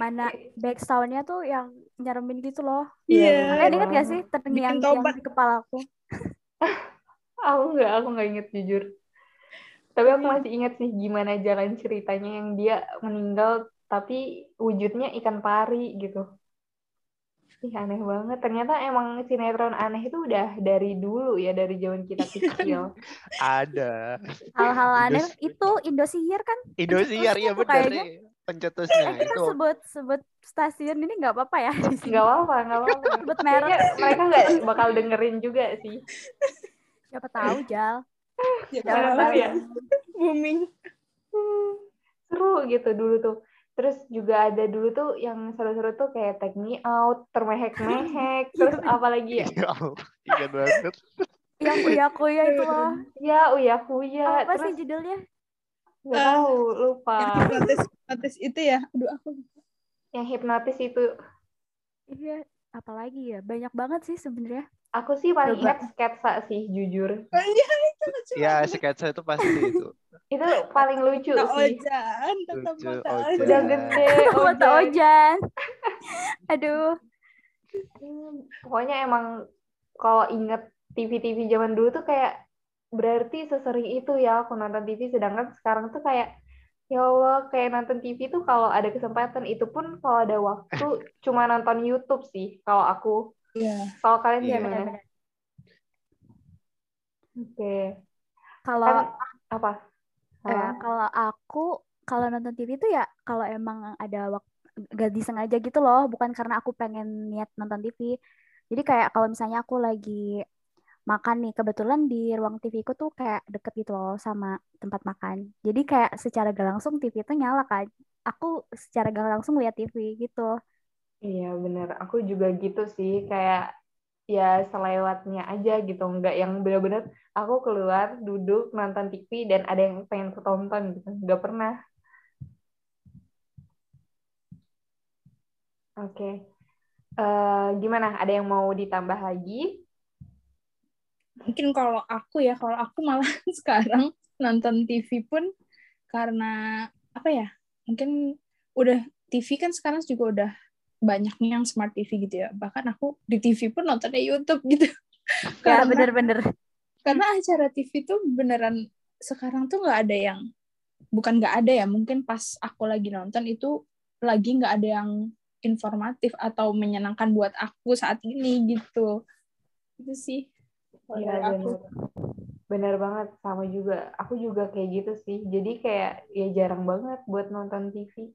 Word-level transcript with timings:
Mana 0.00 0.32
back 0.56 0.80
sound-nya 0.80 1.20
tuh 1.28 1.44
yang 1.44 1.68
nyeremin 2.00 2.40
gitu 2.40 2.64
loh. 2.64 2.88
Iya, 3.04 3.52
Kalian 3.52 3.60
bener 3.60 3.74
inget 3.76 3.90
gak 3.92 4.06
sih 4.08 4.20
terngiang 4.32 4.78
yang 4.80 5.04
di 5.12 5.22
kepala 5.22 5.52
aku? 5.60 5.78
Aku 7.40 7.72
nggak, 7.72 7.90
aku 7.96 8.06
nggak 8.12 8.28
inget 8.36 8.46
jujur. 8.52 8.82
Tapi 9.96 10.08
aku 10.12 10.24
masih 10.28 10.50
inget 10.52 10.72
sih 10.76 10.92
gimana 10.92 11.40
jalan 11.40 11.72
ceritanya 11.80 12.30
yang 12.36 12.48
dia 12.52 12.84
meninggal 13.00 13.64
tapi 13.88 14.44
wujudnya 14.60 15.08
ikan 15.18 15.40
pari 15.40 15.96
gitu. 15.96 16.28
Ih, 17.60 17.74
aneh 17.76 18.00
banget. 18.00 18.38
Ternyata 18.40 18.72
emang 18.88 19.20
sinetron 19.28 19.76
aneh 19.76 20.08
itu 20.08 20.16
udah 20.16 20.56
dari 20.56 20.96
dulu 20.96 21.36
ya, 21.36 21.52
dari 21.52 21.76
zaman 21.76 22.08
kita 22.08 22.24
kecil. 22.24 22.96
Ada. 23.36 24.16
Hal-hal 24.56 24.90
aneh 25.12 25.20
Indos- 25.20 25.36
itu 25.44 25.68
Indosiar 25.84 26.40
kan? 26.40 26.58
Indosiar 26.80 27.36
ya 27.36 27.52
tuh 27.52 27.60
benar 27.60 27.84
kayaknya. 27.84 28.04
nih. 28.04 28.08
Pencetusnya 28.48 29.04
Eh, 29.04 29.14
kita 29.20 29.24
itu. 29.36 29.42
sebut 29.52 29.76
sebut 29.92 30.20
stasiun 30.40 30.98
ini 31.04 31.12
nggak 31.20 31.36
apa-apa 31.36 31.56
ya. 31.60 31.72
Nggak 32.00 32.24
apa-apa, 32.24 32.56
nggak 32.64 32.80
apa-apa. 32.80 33.06
Sebut 33.20 33.38
merek. 33.44 33.60
Kayaknya 33.68 33.88
mereka 34.00 34.22
nggak 34.24 34.46
bakal 34.64 34.88
dengerin 34.96 35.36
juga 35.44 35.64
sih. 35.84 35.96
Siapa 37.12 37.28
tahu 37.28 37.56
Jal. 37.68 37.96
Ya, 38.72 38.80
Siapa 38.80 39.08
tahu 39.20 39.32
ya. 39.36 39.48
booming. 40.16 40.58
Hmm, 41.30 41.70
seru 42.26 42.64
gitu 42.66 42.88
dulu 42.96 43.14
tuh. 43.20 43.36
Terus 43.80 43.96
juga 44.12 44.52
ada 44.52 44.68
dulu 44.68 44.92
tuh 44.92 45.08
yang 45.16 45.56
seru-seru 45.56 45.96
tuh 45.96 46.12
kayak 46.12 46.36
Take 46.36 46.52
Me 46.60 46.76
Out, 46.84 47.32
Termehek-mehek, 47.32 48.52
terus 48.60 48.76
apa 48.84 49.06
lagi 49.08 49.40
ya? 49.40 49.48
Ya 49.56 49.72
ingat 50.28 50.50
banget. 50.52 50.94
Yang 51.64 51.78
kuya 51.84 52.06
kuya 52.12 52.42
itu 52.52 52.62
loh. 52.64 52.88
Ya, 53.20 53.40
Uya 53.56 53.76
Kuya. 53.84 54.44
Apa 54.44 54.52
Terus 54.56 54.68
sih 54.68 54.72
judulnya? 54.80 55.16
nggak 56.04 56.20
Eh, 56.20 56.24
tahu, 56.28 56.52
lupa. 56.76 57.20
Yang 57.20 57.30
hipnotis, 57.40 57.80
hipnotis 57.88 58.34
itu 58.40 58.60
ya. 58.60 58.78
Aduh 58.92 59.08
aku. 59.16 59.28
Yang 60.14 60.26
hipnotis 60.30 60.78
itu. 60.82 61.04
Iya, 62.12 62.32
apalagi 62.78 63.20
ya? 63.32 63.38
Banyak 63.50 63.72
banget 63.80 64.00
sih 64.08 64.16
sebenarnya. 64.24 64.64
Aku 64.90 65.12
sih 65.22 65.30
paling 65.30 65.54
Coba. 65.58 65.62
ingat 65.62 65.78
sketsa 65.94 66.30
sih, 66.50 66.66
jujur. 66.74 67.10
Oh, 67.30 67.44
iya 67.46 67.66
itu 67.90 68.04
lucu 68.14 68.34
Ya, 68.34 68.48
banget. 68.58 68.70
sketsa 68.74 69.04
itu 69.14 69.22
pasti 69.22 69.58
itu. 69.70 69.86
Itu 70.34 70.46
paling 70.70 70.98
lucu 71.02 71.34
Tak 71.34 71.48
sih. 71.58 71.74
ojan, 71.74 72.34
tetap 72.46 72.74
Lucu, 72.78 72.86
mata 72.86 73.10
Ojan. 73.10 73.26
ojan. 73.34 73.42
Udah 73.42 73.60
gede, 73.70 74.06
Mata 74.34 74.66
Ojan. 74.78 74.78
Ojan. 74.78 75.36
Aduh. 76.52 76.94
Hmm, 78.00 78.46
Pokoknya 78.62 78.94
emang 79.06 79.24
kalau 80.02 80.24
inget 80.34 80.60
TV-TV 80.96 81.38
zaman 81.52 81.72
dulu 81.78 81.88
tuh 81.96 82.04
kayak 82.10 82.32
berarti 82.90 83.46
sesering 83.50 83.86
itu 84.02 84.12
ya 84.18 84.42
aku 84.42 84.52
nonton 84.58 84.82
TV 84.88 85.00
sedangkan 85.14 85.54
sekarang 85.58 85.84
tuh 85.94 86.02
kayak 86.02 86.34
ya 86.90 86.98
Allah 87.06 87.46
kayak 87.54 87.68
nonton 87.74 87.98
TV 88.02 88.20
tuh 88.34 88.42
kalau 88.42 88.66
ada 88.66 88.90
kesempatan 88.90 89.46
itu 89.46 89.64
pun 89.70 90.02
kalau 90.02 90.18
ada 90.26 90.36
waktu 90.42 90.84
cuma 91.24 91.46
nonton 91.46 91.86
YouTube 91.86 92.22
sih 92.34 92.58
kalau 92.66 92.82
aku 92.82 93.10
Iya. 93.56 93.70
kalau 94.02 94.18
kalian 94.24 94.44
Iya, 94.44 94.54
gimana? 94.54 94.64
benar-benar. 94.64 95.02
Oke 97.36 97.70
Kalau 98.64 98.86
kan 98.86 98.96
apa? 99.54 99.70
eh, 100.48 100.64
kalau 100.80 101.06
aku 101.20 101.58
kalau 102.08 102.24
nonton 102.32 102.54
TV 102.58 102.70
itu 102.78 102.86
ya 102.96 103.02
kalau 103.26 103.44
emang 103.54 103.78
ada 104.02 104.18
waktu 104.34 104.50
gak 105.00 105.10
disengaja 105.16 105.56
gitu 105.66 105.78
loh, 105.86 105.98
bukan 106.12 106.30
karena 106.38 106.54
aku 106.60 106.70
pengen 106.80 107.06
niat 107.30 107.48
nonton 107.58 107.80
TV. 107.84 108.00
Jadi 108.70 108.82
kayak 108.88 109.06
kalau 109.14 109.26
misalnya 109.32 109.58
aku 109.64 109.74
lagi 109.86 110.10
makan 111.10 111.36
nih, 111.42 111.52
kebetulan 111.58 112.00
di 112.12 112.16
ruang 112.38 112.56
TV 112.62 112.76
ku 112.88 112.92
tuh 113.00 113.10
kayak 113.18 113.40
deket 113.54 113.72
gitu 113.80 113.92
loh 113.98 114.12
sama 114.26 114.46
tempat 114.82 115.00
makan. 115.10 115.36
Jadi 115.66 115.80
kayak 115.90 116.10
secara 116.24 116.48
gak 116.58 116.66
langsung 116.72 116.94
TV 117.02 117.16
itu 117.24 117.32
nyala 117.42 117.62
kan. 117.70 117.84
Aku 118.28 118.46
secara 118.84 119.06
gak 119.16 119.26
langsung 119.34 119.54
lihat 119.60 119.74
TV 119.78 119.96
gitu. 120.22 120.40
Iya 121.26 121.44
bener, 121.64 121.88
aku 122.02 122.16
juga 122.30 122.46
gitu 122.62 122.80
sih 122.96 123.10
kayak 123.30 123.60
ya 124.34 124.42
selewatnya 124.72 125.40
aja 125.52 125.72
gitu, 125.88 126.02
nggak 126.16 126.34
yang 126.42 126.52
bener-bener 126.64 127.02
aku 127.38 127.54
keluar 127.66 128.06
duduk 128.26 128.60
nonton 128.78 129.06
TV 129.12 129.30
dan 129.50 129.62
ada 129.70 129.80
yang 129.88 129.96
pengen 130.10 130.30
ketonton 130.36 130.82
gitu, 130.96 131.08
nggak 131.24 131.40
pernah. 131.44 131.70
Oke, 136.04 136.30
Eh, 137.18 137.68
gimana? 137.82 138.08
Ada 138.22 138.32
yang 138.40 138.46
mau 138.48 138.68
ditambah 138.80 139.18
lagi? 139.28 139.82
Mungkin 141.40 141.66
kalau 141.76 142.00
aku 142.04 142.36
ya, 142.44 142.54
kalau 142.60 142.76
aku 142.76 142.98
malah 143.04 143.26
sekarang 143.58 144.12
nonton 144.42 144.84
TV 144.88 145.10
pun 145.30 145.44
karena 146.12 146.50
apa 147.16 147.28
ya? 147.30 147.46
Mungkin 147.88 148.36
udah 148.76 149.00
TV 149.30 149.48
kan 149.62 149.72
sekarang 149.74 150.02
juga 150.06 150.24
udah 150.34 150.50
banyaknya 151.00 151.48
yang 151.60 151.64
smart 151.66 151.96
TV 151.96 152.28
gitu 152.28 152.46
ya. 152.46 152.48
Bahkan 152.52 152.84
aku 152.92 153.16
di 153.26 153.40
TV 153.40 153.72
pun 153.72 153.88
nontonnya 153.88 154.20
YouTube 154.20 154.62
gitu. 154.68 154.86
Ya 155.30 155.62
Karena- 155.62 155.86
bener-bener. 155.86 156.38
karena 157.06 157.22
acara 157.38 157.70
TV 157.70 158.02
tuh 158.02 158.18
beneran 158.34 158.90
sekarang 159.22 159.70
tuh 159.70 159.78
nggak 159.78 159.98
ada 160.04 160.16
yang 160.34 160.40
bukan 161.06 161.38
nggak 161.38 161.54
ada 161.62 161.72
ya 161.72 161.86
mungkin 161.86 162.26
pas 162.26 162.58
aku 162.58 162.90
lagi 162.90 163.14
nonton 163.14 163.46
itu 163.46 163.86
lagi 164.18 164.58
nggak 164.58 164.82
ada 164.82 164.88
yang 165.00 165.10
informatif 165.62 166.34
atau 166.34 166.74
menyenangkan 166.74 167.30
buat 167.30 167.54
aku 167.54 167.94
saat 167.94 168.18
ini 168.26 168.74
gitu 168.74 169.22
itu 170.02 170.12
sih 170.18 170.40
dari 171.06 171.40
aku 171.46 171.78
bener 172.70 172.94
banget 173.02 173.34
sama 173.42 173.66
juga. 173.66 174.14
Aku 174.14 174.38
juga 174.38 174.70
kayak 174.70 174.88
gitu 174.94 175.12
sih. 175.26 175.38
Jadi 175.42 175.82
kayak 175.82 176.30
ya 176.30 176.46
jarang 176.54 176.86
banget 176.86 177.18
buat 177.26 177.50
nonton 177.50 177.90
TV. 177.90 178.30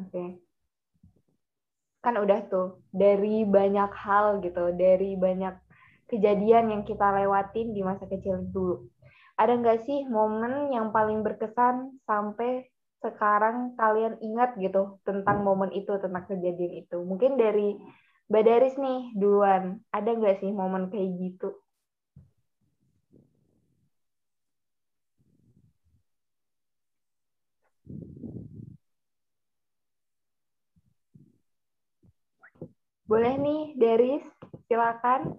Oke. 0.00 0.40
Kan 2.00 2.16
udah 2.16 2.40
tuh 2.48 2.80
dari 2.88 3.44
banyak 3.44 3.92
hal 3.92 4.40
gitu, 4.40 4.72
dari 4.72 5.20
banyak 5.20 5.52
kejadian 6.08 6.72
yang 6.72 6.82
kita 6.88 7.04
lewatin 7.12 7.76
di 7.76 7.84
masa 7.84 8.08
kecil 8.08 8.40
dulu. 8.48 8.88
Ada 9.36 9.60
nggak 9.60 9.84
sih 9.84 10.08
momen 10.08 10.72
yang 10.72 10.90
paling 10.90 11.20
berkesan 11.20 12.00
sampai 12.08 12.68
sekarang 13.00 13.76
kalian 13.80 14.20
ingat 14.20 14.56
gitu 14.60 15.00
tentang 15.04 15.44
momen 15.44 15.72
itu, 15.76 15.92
tentang 16.00 16.24
kejadian 16.28 16.84
itu? 16.84 16.96
Mungkin 17.00 17.36
dari 17.36 17.76
Mbak 18.32 18.42
Daris 18.46 18.76
nih 18.76 19.00
duluan, 19.16 19.80
ada 19.92 20.10
nggak 20.12 20.40
sih 20.40 20.50
momen 20.52 20.88
kayak 20.88 21.08
gitu? 21.20 21.56
Boleh 33.10 33.34
nih, 33.42 33.62
Daris, 33.74 34.22
silakan. 34.70 35.34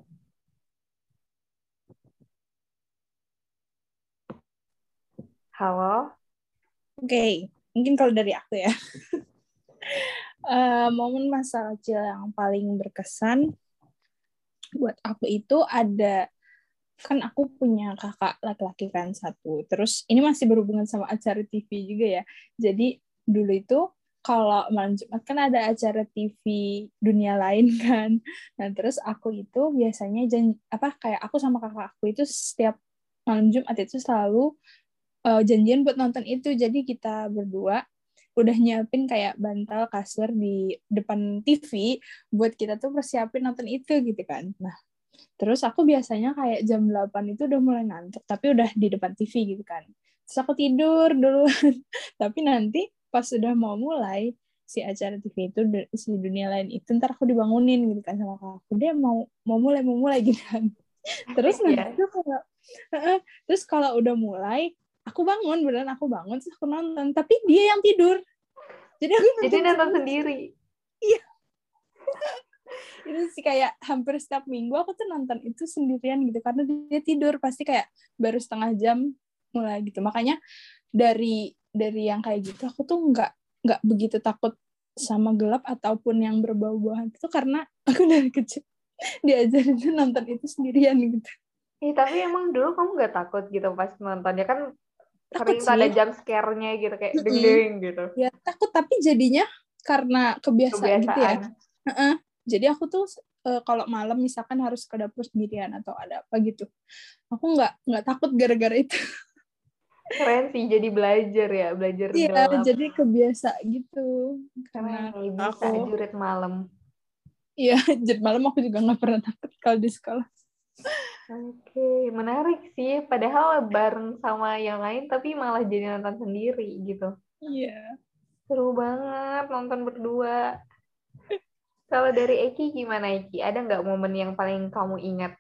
Halo? 5.56 6.12
Oke, 7.00 7.48
mungkin 7.72 7.94
kalau 7.96 8.12
dari 8.12 8.36
aku 8.36 8.60
ya. 8.60 8.72
Eh, 10.42 10.90
momen 10.98 11.30
masa 11.30 11.70
kecil 11.78 12.02
yang 12.02 12.34
paling 12.34 12.66
berkesan 12.82 13.54
buat 14.74 14.96
aku 15.04 15.28
itu 15.28 15.62
ada 15.68 16.28
kan 17.02 17.18
aku 17.26 17.50
punya 17.58 17.98
kakak 17.98 18.38
laki-laki 18.46 18.88
kan 18.94 19.14
satu. 19.14 19.66
Terus 19.70 20.06
ini 20.12 20.22
masih 20.22 20.46
berhubungan 20.50 20.86
sama 20.86 21.10
acara 21.10 21.42
TV 21.46 21.70
juga 21.90 22.08
ya. 22.22 22.24
Jadi 22.58 23.02
dulu 23.26 23.52
itu 23.54 23.80
kalau 24.22 24.70
malam 24.70 24.94
Jumat 24.94 25.22
kan 25.26 25.38
ada 25.50 25.74
acara 25.74 26.06
TV 26.14 26.46
dunia 27.02 27.36
lain 27.38 27.74
kan. 27.86 28.22
Nah, 28.58 28.68
terus 28.74 29.02
aku 29.02 29.34
itu 29.34 29.62
biasanya 29.74 30.30
jan 30.30 30.54
apa 30.70 30.94
kayak 31.02 31.22
aku 31.26 31.42
sama 31.42 31.58
kakak 31.58 31.94
aku 31.98 32.14
itu 32.14 32.24
setiap 32.26 32.78
malam 33.26 33.50
Jumat 33.50 33.76
itu 33.78 33.98
selalu 33.98 34.54
uh, 35.26 35.42
janjian 35.42 35.82
buat 35.82 35.98
nonton 35.98 36.24
itu. 36.26 36.54
Jadi 36.54 36.86
kita 36.86 37.30
berdua 37.34 37.86
udah 38.32 38.56
nyiapin 38.56 39.12
kayak 39.12 39.36
bantal 39.36 39.92
kasur 39.92 40.32
di 40.32 40.80
depan 40.88 41.44
TV 41.44 42.00
buat 42.32 42.56
kita 42.56 42.80
tuh 42.80 42.96
persiapin 42.96 43.44
nonton 43.44 43.68
itu 43.68 44.00
gitu 44.06 44.22
kan. 44.24 44.56
Nah, 44.62 44.78
terus 45.36 45.66
aku 45.68 45.84
biasanya 45.84 46.32
kayak 46.38 46.64
jam 46.64 46.88
8 46.88 47.34
itu 47.36 47.50
udah 47.50 47.60
mulai 47.60 47.84
ngantuk, 47.90 48.24
tapi 48.24 48.56
udah 48.56 48.70
di 48.72 48.88
depan 48.88 49.12
TV 49.18 49.58
gitu 49.58 49.64
kan. 49.68 49.84
Terus 50.30 50.38
aku 50.40 50.54
tidur 50.56 51.12
dulu. 51.12 51.44
tapi 52.22 52.40
nanti 52.46 52.88
pas 53.12 53.28
udah 53.28 53.54
mau 53.54 53.76
mulai 53.76 54.34
si 54.72 54.80
acara 54.80 55.20
TV 55.20 55.52
itu 55.52 55.62
si 56.00 56.16
dunia 56.16 56.48
lain 56.48 56.72
itu 56.72 56.88
ntar 56.96 57.12
aku 57.12 57.28
dibangunin 57.28 57.92
gitu 57.92 58.00
kan 58.00 58.16
sama 58.16 58.40
kakakku 58.40 58.74
dia 58.80 58.96
mau 58.96 59.28
mau 59.44 59.60
mulai 59.60 59.84
mau 59.84 60.00
mulai 60.00 60.24
gitu 60.24 60.40
kan. 60.48 60.72
Terus 61.36 61.60
nanti 61.60 61.82
yeah. 61.98 62.08
kalau 62.08 62.40
terus 63.50 63.66
kalau 63.66 63.98
udah 63.98 64.14
mulai 64.14 64.72
aku 65.02 65.26
bangun 65.26 65.66
beneran 65.66 65.90
aku 65.92 66.06
bangun 66.08 66.38
terus 66.40 66.56
aku 66.56 66.70
nonton. 66.70 67.12
Tapi 67.12 67.36
dia 67.50 67.74
yang 67.76 67.82
tidur. 67.84 68.22
Jadi 69.02 69.14
aku 69.18 69.28
nonton 69.28 69.46
jadi 69.50 69.58
nonton 69.66 69.90
sendiri? 69.98 70.40
Iya. 71.02 71.22
Itu 73.10 73.22
sih 73.34 73.44
kayak 73.44 73.82
hampir 73.82 74.22
setiap 74.22 74.46
minggu 74.46 74.78
aku 74.78 74.94
tuh 74.94 75.10
nonton 75.10 75.42
itu 75.42 75.66
sendirian 75.66 76.22
gitu 76.24 76.40
karena 76.40 76.64
dia 76.88 77.02
tidur. 77.02 77.42
Pasti 77.42 77.66
kayak 77.66 77.90
baru 78.16 78.38
setengah 78.38 78.78
jam 78.78 79.12
mulai 79.52 79.82
gitu. 79.84 80.00
Makanya 80.06 80.38
dari 80.94 81.58
dari 81.72 82.12
yang 82.12 82.20
kayak 82.20 82.52
gitu 82.52 82.68
aku 82.68 82.84
tuh 82.84 83.00
nggak 83.00 83.32
nggak 83.64 83.82
begitu 83.84 84.18
takut 84.20 84.54
sama 84.96 85.32
gelap 85.34 85.64
ataupun 85.64 86.20
yang 86.20 86.44
berbau-bauan 86.44 87.12
itu 87.12 87.28
karena 87.32 87.64
aku 87.90 88.04
dari 88.08 88.30
kecil 88.30 88.64
diajarin 89.26 89.98
nonton 89.98 90.30
itu 90.30 90.46
sendirian 90.46 90.94
gitu. 91.02 91.26
Iya, 91.82 91.94
tapi 91.98 92.22
emang 92.22 92.54
dulu 92.54 92.78
kamu 92.78 92.90
nggak 93.02 93.14
takut 93.18 93.44
gitu 93.50 93.74
pas 93.74 93.90
nontonnya 93.98 94.46
kan 94.46 94.60
takut 95.34 95.58
sering 95.58 95.74
ada 95.82 95.88
jam 95.90 96.10
scare-nya 96.14 96.78
gitu 96.78 96.96
kayak 97.02 97.14
mm 97.18 97.22
-hmm. 97.26 97.42
ding 97.42 97.72
gitu. 97.82 98.04
Ya 98.14 98.30
takut 98.46 98.70
tapi 98.70 99.02
jadinya 99.02 99.50
karena 99.82 100.38
kebiasaan, 100.38 101.02
kebiasaan. 101.02 101.02
gitu 101.02 101.20
ya. 101.20 101.34
Uh 101.42 101.90
-uh. 101.90 102.14
Jadi 102.46 102.66
aku 102.70 102.86
tuh 102.86 103.10
uh, 103.50 103.62
kalau 103.66 103.90
malam 103.90 104.22
misalkan 104.22 104.62
harus 104.62 104.86
ke 104.86 104.98
dapur 105.02 105.26
sendirian 105.26 105.74
atau 105.74 105.98
ada 105.98 106.22
apa 106.22 106.36
gitu, 106.46 106.70
aku 107.34 107.46
nggak 107.58 107.74
nggak 107.90 108.06
takut 108.06 108.30
gara-gara 108.38 108.78
itu. 108.78 108.94
Keren 110.12 110.46
sih 110.52 110.68
jadi 110.68 110.88
belajar 110.92 111.50
ya 111.50 111.70
belajar 111.72 112.10
Iya 112.12 112.28
gelap. 112.28 112.64
jadi 112.68 112.86
kebiasa 112.92 113.50
gitu 113.64 114.08
karena 114.76 115.16
Keren, 115.16 115.32
bisa 115.38 115.66
aku 115.68 115.88
jurit 115.88 116.14
malam. 116.14 116.54
Iya 117.56 117.78
jurit 118.06 118.22
malam 118.24 118.44
aku 118.48 118.60
juga 118.60 118.80
nggak 118.84 119.00
pernah 119.00 119.22
takut 119.24 119.52
kalau 119.64 119.78
di 119.80 119.90
sekolah. 119.92 120.28
Oke, 121.32 122.12
menarik 122.12 122.76
sih. 122.76 123.08
Padahal 123.08 123.64
bareng 123.72 124.20
sama 124.20 124.60
yang 124.60 124.84
lain, 124.84 125.08
tapi 125.08 125.32
malah 125.32 125.64
jadi 125.64 125.96
nonton 125.96 126.28
sendiri 126.28 126.68
gitu. 126.84 127.16
Iya. 127.40 127.96
Seru 128.52 128.76
banget 128.76 129.48
nonton 129.48 129.88
berdua. 129.88 130.60
Kalau 131.88 132.12
dari 132.12 132.52
Eki 132.52 132.76
gimana 132.76 133.16
Eki? 133.16 133.40
Ada 133.40 133.64
nggak 133.64 133.84
momen 133.84 134.12
yang 134.12 134.32
paling 134.36 134.68
kamu 134.72 135.00
ingat? 135.00 135.36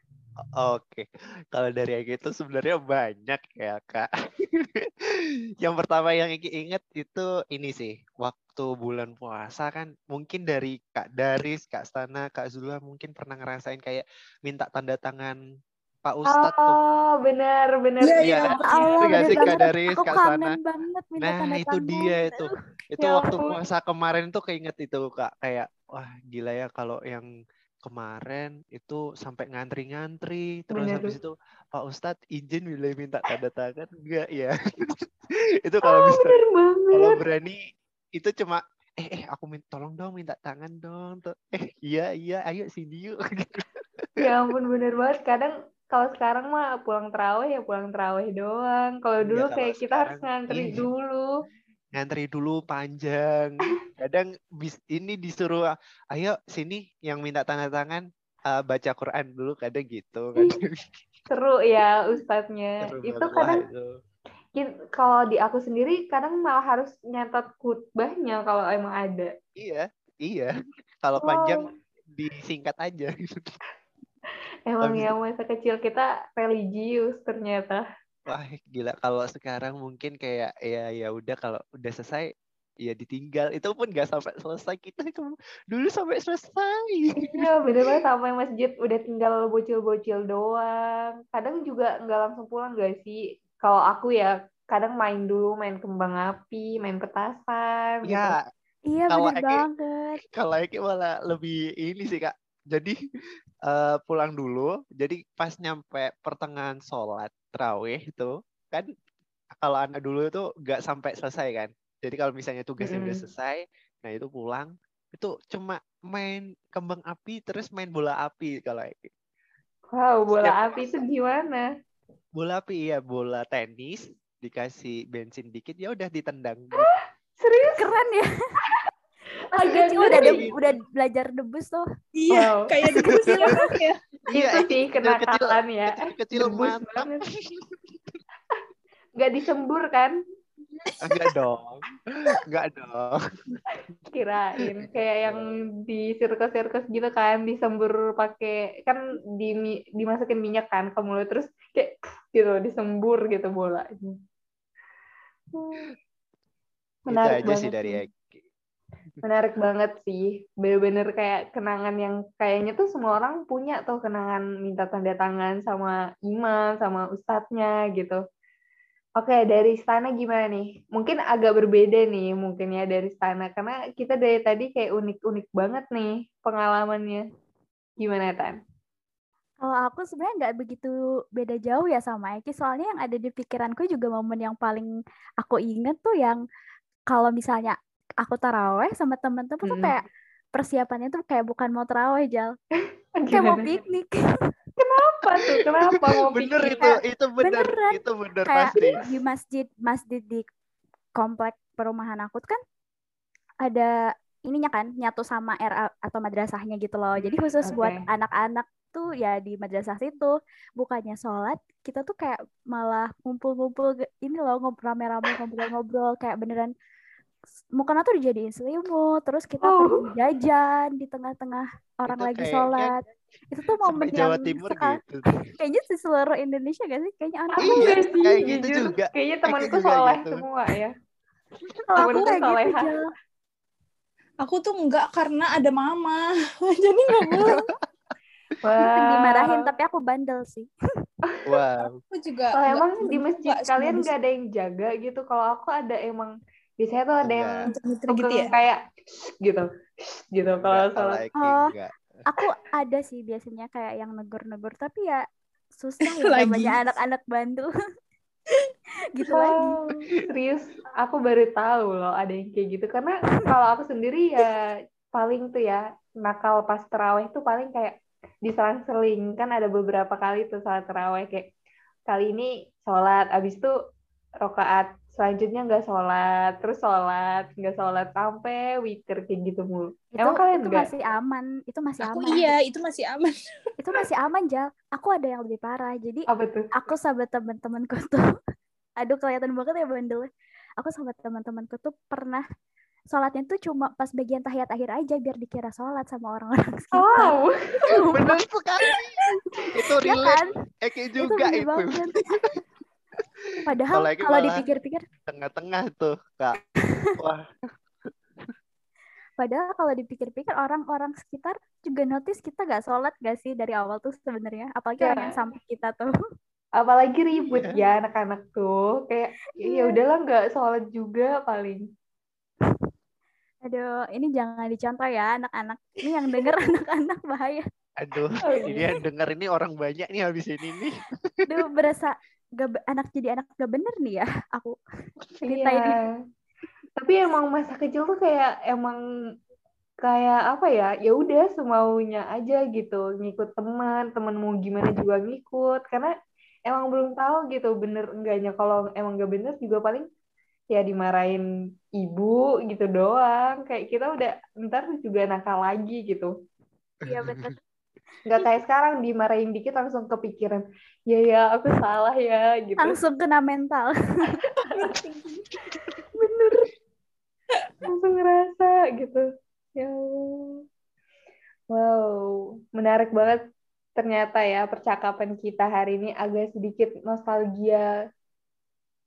Oke, 0.51 1.07
kalau 1.47 1.69
dari 1.69 2.01
Eki 2.01 2.17
itu 2.17 2.29
sebenarnya 2.33 2.77
banyak 2.81 3.41
ya 3.53 3.77
kak. 3.85 4.09
yang 5.63 5.73
pertama 5.77 6.11
yang 6.11 6.29
Eki 6.33 6.49
ingat 6.67 6.83
itu 6.97 7.45
ini 7.53 7.69
sih, 7.71 8.01
waktu 8.17 8.65
bulan 8.75 9.15
puasa 9.15 9.71
kan 9.71 9.95
mungkin 10.09 10.43
dari 10.43 10.81
Kak 10.91 11.13
Daris, 11.13 11.69
Kak 11.69 11.87
Stana, 11.87 12.27
Kak 12.33 12.51
Zula 12.51 12.81
mungkin 12.83 13.15
pernah 13.15 13.39
ngerasain 13.39 13.79
kayak 13.79 14.05
minta 14.43 14.67
tanda 14.67 14.99
tangan 14.99 15.57
Pak 16.01 16.15
Ustadz 16.17 16.57
oh, 16.57 16.65
tuh. 16.65 16.73
Oh, 16.73 17.13
benar, 17.21 17.69
benar. 17.77 18.01
Iya, 18.01 18.17
iya. 18.25 18.41
Itu 18.57 19.05
gak 19.05 19.23
sih 19.29 19.35
Kak 19.37 19.57
Daris, 19.61 19.97
Kak 20.01 20.17
Sana. 20.17 20.57
Banget 20.57 21.03
nah, 21.21 21.33
tanda 21.45 21.57
itu 21.61 21.77
dia 21.85 22.17
itu. 22.33 22.45
Itu 22.89 23.05
ya 23.05 23.21
waktu 23.21 23.35
puasa 23.37 23.77
kemarin 23.85 24.33
tuh 24.33 24.41
keinget 24.41 24.75
itu 24.81 24.97
Kak. 25.13 25.37
Kayak, 25.37 25.69
wah 25.85 26.09
gila 26.25 26.51
ya 26.57 26.67
kalau 26.73 26.97
yang 27.05 27.45
kemarin 27.81 28.61
itu 28.69 29.17
sampai 29.17 29.49
ngantri-ngantri. 29.49 30.61
Terus 30.63 30.85
bener. 30.85 30.95
habis 31.01 31.17
itu, 31.17 31.33
Pak 31.67 31.83
Ustadz 31.89 32.25
izin 32.29 32.69
bila 32.69 32.93
minta 32.93 33.19
tanda 33.25 33.49
tangan. 33.49 33.89
Enggak 33.91 34.29
ya. 34.29 34.53
itu 35.67 35.77
kalau 35.81 35.99
oh, 35.99 36.05
bisa. 36.07 36.29
Kalau 36.93 37.11
berani, 37.17 37.73
itu 38.13 38.29
cuma 38.37 38.61
eh 38.93 39.07
eh 39.07 39.23
aku 39.25 39.47
minta 39.47 39.65
tolong 39.71 39.95
dong 39.95 40.19
minta 40.19 40.35
tangan 40.43 40.67
dong 40.83 41.23
tuh 41.23 41.31
eh 41.47 41.71
iya 41.79 42.11
iya 42.11 42.43
ayo 42.43 42.67
sini 42.67 43.07
yuk 43.07 43.23
ya 44.19 44.43
ampun 44.43 44.67
bener 44.67 44.99
banget 44.99 45.23
kadang 45.23 45.63
kalau 45.91 46.07
sekarang 46.15 46.47
mah 46.47 46.79
pulang 46.87 47.11
terawih 47.11 47.51
ya 47.51 47.61
pulang 47.67 47.91
terawih 47.91 48.31
doang. 48.31 49.03
Kalau 49.03 49.19
iya, 49.19 49.27
dulu 49.27 49.45
ya, 49.51 49.55
kayak 49.59 49.75
kita 49.75 49.95
harus 49.99 50.17
ngantri 50.23 50.71
ini. 50.71 50.75
dulu. 50.79 51.43
Ngantri 51.91 52.27
dulu 52.31 52.63
panjang. 52.63 53.55
Kadang 54.01 54.33
bis, 54.49 54.81
ini 54.89 55.19
disuruh, 55.19 55.77
ayo 56.09 56.33
sini 56.49 56.89
yang 57.05 57.21
minta 57.21 57.45
tanda 57.45 57.69
tangan 57.69 58.09
uh, 58.47 58.61
baca 58.65 58.91
Quran 58.97 59.37
dulu 59.37 59.53
kadang 59.53 59.85
gitu. 59.85 60.33
Kadang. 60.33 60.57
Seru 61.29 61.61
ya 61.61 62.09
ustadznya. 62.09 62.89
Seru 62.89 63.05
itu 63.05 63.25
kadang 63.29 63.61
kalau 64.91 65.31
di 65.31 65.39
aku 65.39 65.63
sendiri 65.63 66.11
kadang 66.11 66.43
malah 66.43 66.65
harus 66.65 66.91
nyatat 67.05 67.55
khutbahnya 67.61 68.43
kalau 68.43 68.67
emang 68.67 68.93
ada. 68.93 69.29
Iya, 69.55 69.93
iya. 70.19 70.59
Kalau 71.01 71.17
wow. 71.23 71.27
panjang 71.33 71.61
disingkat 72.05 72.77
aja. 72.77 73.09
Emang 74.61 74.93
ya 74.93 75.17
masa 75.17 75.41
kecil 75.41 75.81
kita 75.81 76.29
religius 76.37 77.17
ternyata. 77.25 77.89
Wah 78.21 78.45
gila 78.69 78.93
kalau 79.01 79.25
sekarang 79.25 79.81
mungkin 79.81 80.13
kayak 80.13 80.53
ya 80.61 80.93
ya 80.93 81.09
udah 81.09 81.33
kalau 81.33 81.61
udah 81.73 81.89
selesai 81.89 82.37
ya 82.77 82.93
ditinggal 82.97 83.53
itu 83.53 83.67
pun 83.77 83.89
gak 83.93 84.09
sampai 84.09 84.33
selesai 84.41 84.75
kita 84.77 85.05
dulu 85.69 85.87
sampai 85.89 86.17
selesai. 86.21 86.89
Iya 87.33 87.61
bener 87.65 87.83
banget 87.85 88.03
sampai 88.05 88.31
masjid 88.33 88.71
udah 88.77 88.99
tinggal 89.01 89.33
bocil-bocil 89.49 90.25
doang. 90.25 91.25
Kadang 91.33 91.65
juga 91.65 92.01
nggak 92.01 92.19
langsung 92.29 92.45
pulang 92.49 92.77
gak 92.77 93.01
sih? 93.05 93.37
Kalau 93.61 93.81
aku 93.81 94.13
ya 94.17 94.45
kadang 94.65 94.95
main 94.95 95.27
dulu 95.27 95.57
main 95.59 95.77
kembang 95.77 96.13
api, 96.13 96.77
main 96.77 96.97
petasan. 97.01 98.05
Ya. 98.05 98.49
Gitu. 98.81 98.97
Iya 98.97 99.05
bener 99.13 99.45
banget. 99.45 100.17
Kalau 100.33 100.57
Eki 100.57 100.81
malah 100.81 101.21
lebih 101.21 101.73
ini 101.77 102.05
sih 102.09 102.17
kak. 102.17 102.33
Jadi 102.65 102.97
uh, 103.61 104.01
pulang 104.09 104.33
dulu. 104.33 104.81
Jadi 104.89 105.21
pas 105.37 105.53
nyampe 105.61 106.13
pertengahan 106.25 106.81
sholat 106.81 107.29
terawih 107.51 108.01
itu 108.01 108.31
kan 108.71 108.87
kalau 109.59 109.77
anak 109.83 109.99
dulu 109.99 110.25
itu 110.25 110.43
nggak 110.63 110.81
sampai 110.81 111.11
selesai 111.13 111.47
kan. 111.51 111.69
Jadi 112.01 112.15
kalau 112.17 112.33
misalnya 112.33 112.65
tugasnya 112.65 112.97
mm 112.97 113.05
-hmm. 113.05 113.11
udah 113.11 113.17
selesai, 113.19 113.57
nah 114.01 114.09
itu 114.09 114.25
pulang 114.31 114.73
itu 115.11 115.29
cuma 115.51 115.83
main 115.99 116.55
kembang 116.71 117.03
api 117.03 117.43
terus 117.43 117.67
main 117.69 117.91
bola 117.91 118.15
api 118.25 118.63
kalau 118.63 118.87
Wow, 119.91 120.23
bola 120.23 120.47
Setiap 120.47 120.65
api 120.71 120.81
itu 120.87 120.97
gimana? 121.03 121.63
Bola 122.31 122.63
api 122.63 122.95
ya, 122.95 123.03
bola 123.03 123.43
tenis 123.43 124.07
dikasih 124.39 125.03
bensin 125.11 125.51
dikit 125.51 125.75
ya 125.75 125.91
udah 125.91 126.07
ditendang. 126.07 126.71
Serius? 127.39 127.75
Keren 127.75 128.09
ya. 128.15 128.25
Masih 129.51 129.71
kecil 129.75 129.99
udah 129.99 130.19
de 130.23 130.31
udah 130.55 130.71
belajar 130.95 131.25
debus 131.35 131.67
tuh. 131.67 131.87
Iya, 132.15 132.39
wow. 132.39 132.59
kayak 132.71 132.91
debus 132.95 133.25
ya. 133.27 133.47
Iya, 134.31 134.49
sih 134.63 134.83
kenakalan 134.87 135.65
ya. 135.69 135.89
Kecil-kecil 135.97 136.43
mantap. 136.55 137.05
Gak 139.11 139.31
disembur 139.35 139.91
kan? 139.91 140.23
Enggak 141.03 141.29
dong. 141.35 141.83
Enggak 142.47 142.65
dong. 142.73 143.19
Kirain 144.09 144.77
kayak 144.89 145.17
yang 145.29 145.37
di 145.85 146.15
sirkus-sirkus 146.17 146.87
gitu 146.89 147.09
kan 147.11 147.43
disembur 147.45 148.15
pakai 148.15 148.81
kan 148.87 149.19
di 149.37 149.83
dimasukin 149.91 150.39
minyak 150.39 150.71
kan 150.71 150.95
ke 150.95 150.99
mulut 151.03 151.27
terus 151.29 151.47
kayak 151.75 151.99
gitu 152.33 152.63
disembur 152.63 153.27
gitu 153.29 153.51
bola. 153.51 153.85
Menarik 157.05 157.43
Itu 157.43 157.51
aja 157.51 157.55
sih 157.59 157.71
dari 157.73 157.91
Menarik 159.19 159.59
banget 159.59 159.91
sih. 160.07 160.47
Bener-bener 160.55 161.11
kayak 161.11 161.51
kenangan 161.51 161.95
yang 161.99 162.15
kayaknya 162.39 162.77
tuh 162.79 162.87
semua 162.87 163.19
orang 163.19 163.43
punya 163.43 163.83
tuh 163.83 163.99
kenangan 163.99 164.63
minta 164.63 164.87
tanda 164.87 165.11
tangan 165.17 165.59
sama 165.67 166.15
imam, 166.23 166.79
sama 166.79 167.11
ustadznya 167.11 167.91
gitu. 167.91 168.23
Oke, 169.11 169.43
dari 169.43 169.75
Stana 169.75 170.15
gimana 170.15 170.47
nih? 170.47 170.87
Mungkin 170.87 171.19
agak 171.19 171.59
berbeda 171.59 172.07
nih 172.07 172.31
mungkin 172.31 172.71
ya 172.71 172.87
dari 172.87 173.11
Stana. 173.11 173.51
Karena 173.51 173.91
kita 173.91 174.15
dari 174.15 174.39
tadi 174.39 174.71
kayak 174.71 174.95
unik-unik 174.95 175.47
banget 175.51 175.85
nih 175.91 176.31
pengalamannya. 176.39 177.35
Gimana, 177.99 178.31
Tan? 178.31 178.63
Kalau 179.61 179.77
aku 179.91 180.07
sebenarnya 180.07 180.35
nggak 180.41 180.55
begitu 180.57 181.21
beda 181.27 181.59
jauh 181.59 181.85
ya 181.91 181.99
sama 181.99 182.39
Eki. 182.39 182.55
Soalnya 182.55 182.87
yang 182.95 183.01
ada 183.03 183.17
di 183.19 183.29
pikiranku 183.29 183.85
juga 183.85 184.07
momen 184.09 184.39
yang 184.39 184.55
paling 184.55 185.03
aku 185.35 185.59
inget 185.59 185.99
tuh 185.99 186.15
yang 186.15 186.47
kalau 187.05 187.29
misalnya 187.29 187.77
aku 188.17 188.35
taraweh 188.39 188.91
sama 188.97 189.15
temen-temen 189.19 189.65
tuh 189.67 189.77
Mm-mm. 189.77 189.83
kayak 189.83 190.03
persiapannya 190.51 191.07
tuh 191.13 191.23
kayak 191.23 191.45
bukan 191.47 191.69
mau 191.71 191.85
taraweh, 191.87 192.27
Jal. 192.27 192.55
Kayak 193.27 193.43
mau 193.43 193.57
piknik. 193.59 194.07
Kenapa 194.79 195.31
tuh? 195.37 195.57
Kenapa 195.63 196.07
mau 196.15 196.29
bener 196.31 196.61
piknik? 196.63 196.79
itu 196.79 196.89
itu 197.11 197.25
bener 197.35 197.67
Beneran. 197.67 197.93
itu 197.95 198.11
bener 198.15 198.45
kayak 198.47 198.71
pasti 198.71 198.87
di 199.11 199.17
masjid 199.19 199.65
masjid 199.75 200.21
di 200.23 200.39
komplek 201.11 201.55
perumahan 201.75 202.19
aku 202.23 202.39
tuh 202.39 202.55
kan 202.55 202.61
ada 203.59 204.15
ininya 204.41 204.69
kan 204.73 204.85
nyatu 204.97 205.21
sama 205.21 205.53
RA 205.61 205.85
atau 206.01 206.19
madrasahnya 206.23 206.75
gitu 206.81 206.97
loh. 206.97 207.15
Jadi 207.19 207.35
khusus 207.37 207.69
buat 207.77 207.93
Oke. 207.93 208.05
anak-anak 208.09 208.65
tuh 208.91 209.15
ya 209.15 209.39
di 209.39 209.55
madrasah 209.55 209.95
situ 209.95 210.43
bukannya 210.75 211.15
sholat 211.15 211.55
kita 211.79 212.03
tuh 212.03 212.11
kayak 212.11 212.43
malah 212.67 213.07
ngumpul-ngumpul 213.23 213.95
ini 214.19 214.35
loh 214.35 214.59
ngob- 214.59 214.83
rame-rame 214.83 215.31
ngobrol-ngobrol 215.39 216.19
kayak 216.19 216.35
beneran 216.35 216.71
mukena 217.69 218.01
tuh 218.01 218.13
dijadiin 218.19 218.51
selimut 218.51 219.21
terus 219.21 219.45
kita 219.45 219.63
Oh. 219.63 219.79
pergi 219.79 220.13
jajan 220.15 220.89
di 220.95 221.05
tengah-tengah 221.05 221.67
orang 221.97 222.19
Itu 222.19 222.27
lagi 222.27 222.43
sholat 222.45 223.03
itu 223.47 223.61
tuh 223.61 223.75
momen 223.79 224.07
sampai 224.07 224.15
Jawa 224.15 224.35
yang 224.35 224.43
Timur 224.43 224.69
sekal- 224.69 224.99
gitu 224.99 225.17
kayaknya 225.57 225.81
di 225.81 225.95
seluruh 225.97 226.37
Indonesia 226.37 226.83
gak 226.83 227.01
sih 227.01 227.13
kayaknya 227.15 227.39
orang 227.41 227.57
Aku 227.57 227.71
Iya, 227.73 227.93
sih, 227.97 228.21
kayak 228.21 228.39
gitu 228.41 228.65
jujur. 228.67 228.83
juga. 228.91 229.05
Kayaknya 229.09 229.37
temanku 229.39 229.77
soleh 229.79 230.17
gitu. 230.17 230.29
semua 230.29 230.63
ya. 230.67 230.91
kalau 231.83 231.99
aku 232.05 232.19
kayak 232.21 232.41
gitu. 232.41 232.75
Jal. 232.75 233.09
Aku 234.39 234.55
tuh 234.57 234.73
enggak 234.73 235.05
karena 235.11 235.45
ada 235.53 235.69
mama. 235.69 236.33
Jadi 236.83 237.01
enggak 237.01 237.23
boleh. 237.29 237.57
Wah. 238.61 239.07
dimarahin 239.09 239.61
tapi 239.63 239.81
aku 239.81 239.97
bandel 239.97 240.43
sih 240.45 240.67
wow 241.47 241.97
Aku 241.97 242.15
juga 242.19 242.51
Kalau 242.51 242.61
enggak 242.61 242.77
emang 242.77 242.91
di 243.09 243.17
masjid 243.17 243.55
kalian 243.63 243.95
nggak 244.03 244.17
ada 244.21 244.29
yang 244.29 244.43
jaga 244.51 244.89
gitu. 244.99 245.19
Kalau 245.23 245.45
aku 245.55 245.67
ada 245.71 245.95
emang 245.97 246.37
biasanya 246.81 247.03
tuh 247.05 247.17
ada 247.21 247.33
yang 247.33 247.51
Enggak. 247.69 247.83
muter-muter 247.85 248.09
gitu 248.09 248.25
pegang 248.25 248.41
ya. 248.41 248.49
kayak 248.49 248.79
gitu, 249.37 249.63
gitu 250.33 250.51
kalau. 250.65 250.85
Eki 251.21 251.37
Oh. 251.37 251.67
enggak. 251.69 251.91
aku 252.21 252.45
ada 252.69 252.99
sih 253.01 253.21
biasanya 253.21 253.65
kayak 253.69 253.93
yang 253.97 254.11
negur-negur 254.13 254.73
tapi 254.77 255.05
ya 255.05 255.25
susah 255.69 256.13
ya 256.17 256.25
Lagi. 256.25 256.45
namanya 256.49 256.71
anak-anak 256.85 257.21
Bandung 257.25 257.73
gitu 259.17 259.31
lagi 259.31 259.65
Wow, 259.65 259.87
serius, 260.29 260.63
aku 260.93 261.15
baru 261.17 261.49
tahu 261.53 261.87
loh 261.95 262.13
ada 262.13 262.33
yang 262.33 262.49
kayak 262.51 262.67
gitu. 262.77 262.85
Karena 262.89 263.21
kalau 263.41 263.67
aku 263.73 263.83
sendiri 263.87 264.33
ya 264.33 264.81
paling 265.09 265.49
tuh 265.49 265.61
ya 265.61 265.93
nakal 266.13 266.65
pas 266.65 266.81
terawih 266.89 267.29
tuh 267.31 267.41
paling 267.41 267.71
kayak 267.71 268.01
diselang-seling 268.37 269.33
kan 269.33 269.49
ada 269.49 269.65
beberapa 269.65 270.13
kali 270.13 270.45
tuh 270.45 270.61
sholat 270.61 270.85
terawih 270.85 271.25
kayak 271.25 271.53
kali 272.05 272.33
ini 272.33 272.69
sholat, 272.85 273.29
abis 273.33 273.57
itu 273.57 273.71
rokaat 274.33 274.97
selanjutnya 275.15 275.59
nggak 275.67 275.83
sholat, 275.87 276.51
terus 276.61 276.77
sholat 276.83 277.43
nggak 277.57 277.75
sholat 277.79 278.07
sampai 278.17 278.55
witir 278.85 279.17
kayak 279.27 279.39
gitu 279.47 279.61
mulu. 279.67 279.89
itu 280.11 280.19
Emang 280.19 280.35
kalian 280.35 280.61
itu 280.61 280.69
nggak? 280.69 280.87
masih 280.87 281.01
aman 281.03 281.45
itu 281.69 281.79
masih 281.83 282.03
Aku 282.03 282.19
aman. 282.19 282.31
iya, 282.31 282.53
itu 282.63 282.79
masih 282.79 283.03
aman. 283.07 283.33
itu 283.79 283.89
masih 283.91 284.15
aman 284.17 284.43
Jal. 284.51 284.67
Aku 284.91 285.07
ada 285.15 285.27
yang 285.27 285.41
lebih 285.45 285.59
parah. 285.59 285.93
Jadi 285.97 286.21
Apa 286.25 286.43
tuh? 286.49 286.65
aku 286.71 286.93
sama 286.97 287.23
teman-temanku 287.27 287.97
tuh 288.11 288.19
aduh 288.99 289.17
kelihatan 289.17 289.55
banget 289.55 289.75
ya 289.81 289.87
bandelnya 289.87 290.31
aku 290.75 290.89
sama 290.91 291.11
teman-temanku 291.15 291.75
tuh 291.79 291.95
pernah 292.11 292.43
sholatnya 293.07 293.43
tuh 293.49 293.59
cuma 293.59 293.91
pas 293.95 294.11
bagian 294.13 294.43
tahiyat 294.45 294.69
akhir 294.71 294.89
aja 294.93 295.15
biar 295.19 295.35
dikira 295.35 295.71
sholat 295.73 296.05
sama 296.07 296.37
orang-orang 296.37 296.75
sekitar. 296.79 297.01
Wow, 297.01 297.51
bener. 298.15 298.39
sekali 298.45 298.89
itu 299.75 299.95
ya 300.03 300.15
relate. 300.15 300.27
kan? 300.27 300.47
Eki 300.81 301.01
itu 301.09 301.19
juga 301.25 301.47
itu. 301.51 301.65
banget 301.65 302.09
padahal 303.63 304.01
Kalau 304.13 304.39
dipikir-pikir 304.41 305.01
tengah-tengah 305.23 305.83
tuh 305.95 306.15
kak 306.37 306.61
wah 307.19 307.45
Padahal 309.31 309.73
kalau 309.73 309.93
dipikir-pikir 309.97 310.53
orang-orang 310.53 311.17
sekitar 311.17 311.57
juga 311.81 312.05
notice 312.05 312.45
kita 312.45 312.61
gak 312.61 312.85
sholat 312.85 313.09
gak 313.17 313.41
sih 313.41 313.57
dari 313.57 313.73
awal 313.73 313.97
tuh 313.97 314.13
sebenarnya. 314.13 314.69
Apalagi 314.69 315.01
Ya. 315.01 315.17
orang 315.17 315.31
yang 315.31 315.37
samping 315.37 315.63
kita 315.65 315.97
tuh. 315.97 316.11
apalagi 316.71 317.19
ribut 317.19 317.63
Iya. 317.73 317.99
ya 317.99 318.05
anak-anak 318.05 318.53
tuh 318.53 319.03
kayak 319.09 319.35
ya 319.57 319.83
udahlah 319.89 320.17
nggak 320.23 320.45
sholat 320.53 320.83
juga 320.87 321.41
paling. 321.41 321.89
Aduh, 323.65 324.05
ini 324.09 324.29
jangan 324.29 324.67
dicontoh 324.69 325.09
ya 325.09 325.41
anak-anak. 325.41 325.77
Ini 325.93 326.09
yang 326.21 326.27
denger 326.29 326.55
anak-anak 326.61 327.19
bahaya. 327.25 327.65
aduh 327.91 328.31
Oh, 328.45 328.55
ini 328.55 328.71
iya. 328.77 328.95
yang 328.95 329.03
denger 329.03 329.35
ini 329.35 329.45
orang 329.51 329.75
banyak 329.75 330.07
nih 330.07 330.23
habis 330.23 330.47
ini 330.47 330.69
nih 330.79 330.93
Aduh, 331.43 331.67
berasa 331.75 332.15
gak, 332.51 332.69
anak 332.87 333.07
jadi 333.15 333.27
anak 333.39 333.47
gak 333.55 333.71
bener 333.71 333.95
nih 334.03 334.23
ya 334.23 334.27
aku 334.55 334.75
ceritain 335.39 335.81
ini. 335.81 335.91
Iya. 335.91 336.01
Tapi 336.91 337.13
emang 337.23 337.47
masa 337.49 337.73
kecil 337.79 338.03
tuh 338.03 338.19
kayak 338.19 338.61
emang 338.67 338.99
kayak 339.95 340.41
apa 340.57 340.67
ya? 340.69 340.89
Ya 340.99 341.11
udah 341.15 341.51
semaunya 341.55 342.27
aja 342.27 342.67
gitu, 342.67 343.15
ngikut 343.17 343.55
teman, 343.55 344.11
teman 344.11 344.35
mau 344.35 344.51
gimana 344.59 344.91
juga 344.91 345.21
ngikut 345.23 345.81
karena 345.87 346.17
emang 346.67 346.91
belum 346.91 347.09
tahu 347.15 347.49
gitu 347.53 347.69
bener 347.79 348.11
enggaknya. 348.11 348.51
Kalau 348.59 348.91
emang 348.93 349.15
gak 349.17 349.31
bener 349.31 349.53
juga 349.63 349.79
paling 349.79 350.05
ya 350.71 350.83
dimarahin 350.83 351.71
ibu 351.95 352.59
gitu 352.67 352.85
doang. 352.91 353.63
Kayak 353.67 353.83
kita 353.91 354.05
udah 354.15 354.31
ntar 354.67 354.83
juga 354.99 355.21
nakal 355.27 355.63
lagi 355.63 356.03
gitu. 356.03 356.43
Iya 357.01 357.23
bener. 357.23 357.55
Nggak 358.21 358.41
kayak 358.45 358.61
sekarang 358.69 358.93
dimarahin 359.01 359.49
dikit 359.49 359.73
langsung 359.73 360.05
kepikiran, 360.05 360.61
ya 361.01 361.19
ya 361.25 361.41
aku 361.57 361.73
salah 361.81 362.13
ya 362.13 362.61
gitu. 362.61 362.77
Langsung 362.77 363.17
kena 363.17 363.41
mental. 363.41 363.97
bener. 366.19 366.53
Langsung 367.81 368.13
ngerasa 368.13 368.69
gitu. 369.01 369.23
Ya 369.73 369.89
wow 371.71 372.59
menarik 372.75 373.15
banget 373.15 373.47
ternyata 373.95 374.43
ya 374.43 374.67
percakapan 374.67 375.39
kita 375.39 375.67
hari 375.71 375.95
ini 375.95 376.09
agak 376.11 376.51
sedikit 376.51 376.91
nostalgia 377.07 378.11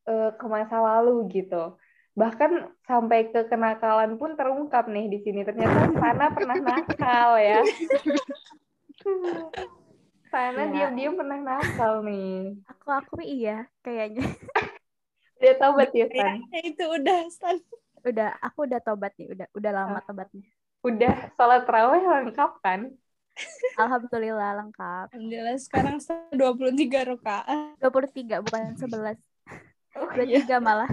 eh, 0.08 0.30
ke 0.34 0.46
masa 0.48 0.80
lalu 0.80 1.28
gitu. 1.30 1.76
Bahkan 2.14 2.50
sampai 2.86 3.30
ke 3.30 3.46
kenakalan 3.50 4.16
pun 4.16 4.38
terungkap 4.38 4.86
nih 4.86 5.06
di 5.10 5.18
sini. 5.22 5.42
Ternyata 5.42 5.92
Sana 5.98 6.30
pernah 6.30 6.56
nakal 6.56 7.30
ya 7.38 7.60
Sana 10.26 10.60
Ya. 10.60 10.70
diam-diam 10.88 11.14
pernah 11.14 11.38
nakal 11.38 12.02
nih 12.02 12.58
Aku 12.66 12.88
aku 12.88 13.14
iya 13.20 13.68
kayaknya. 13.80 14.26
udah 15.36 15.54
tobat 15.56 15.90
ya 15.92 16.06
San 16.06 16.40
Kayaknya 16.42 16.60
itu 16.64 16.84
udah 16.86 17.18
Stan. 17.28 17.56
Udah, 18.02 18.36
aku 18.38 18.68
udah 18.68 18.80
tobat 18.80 19.12
nih, 19.14 19.28
udah 19.30 19.46
udah 19.50 19.70
lama 19.72 19.98
tobatnya. 20.02 20.44
udah 20.80 21.32
sholat 21.32 21.64
terawih 21.64 22.02
lengkap 22.02 22.60
kan 22.60 22.92
Alhamdulillah 23.74 24.50
lengkap. 24.56 25.06
Alhamdulillah 25.10 25.56
sekarang 25.58 25.96
Stan 25.98 26.28
23 26.30 26.70
rakaat. 27.08 27.74
23 27.80 28.44
bukan 28.44 28.76
11. 28.76 29.18
oh, 29.96 30.08
23 30.12 30.60
malah. 30.60 30.90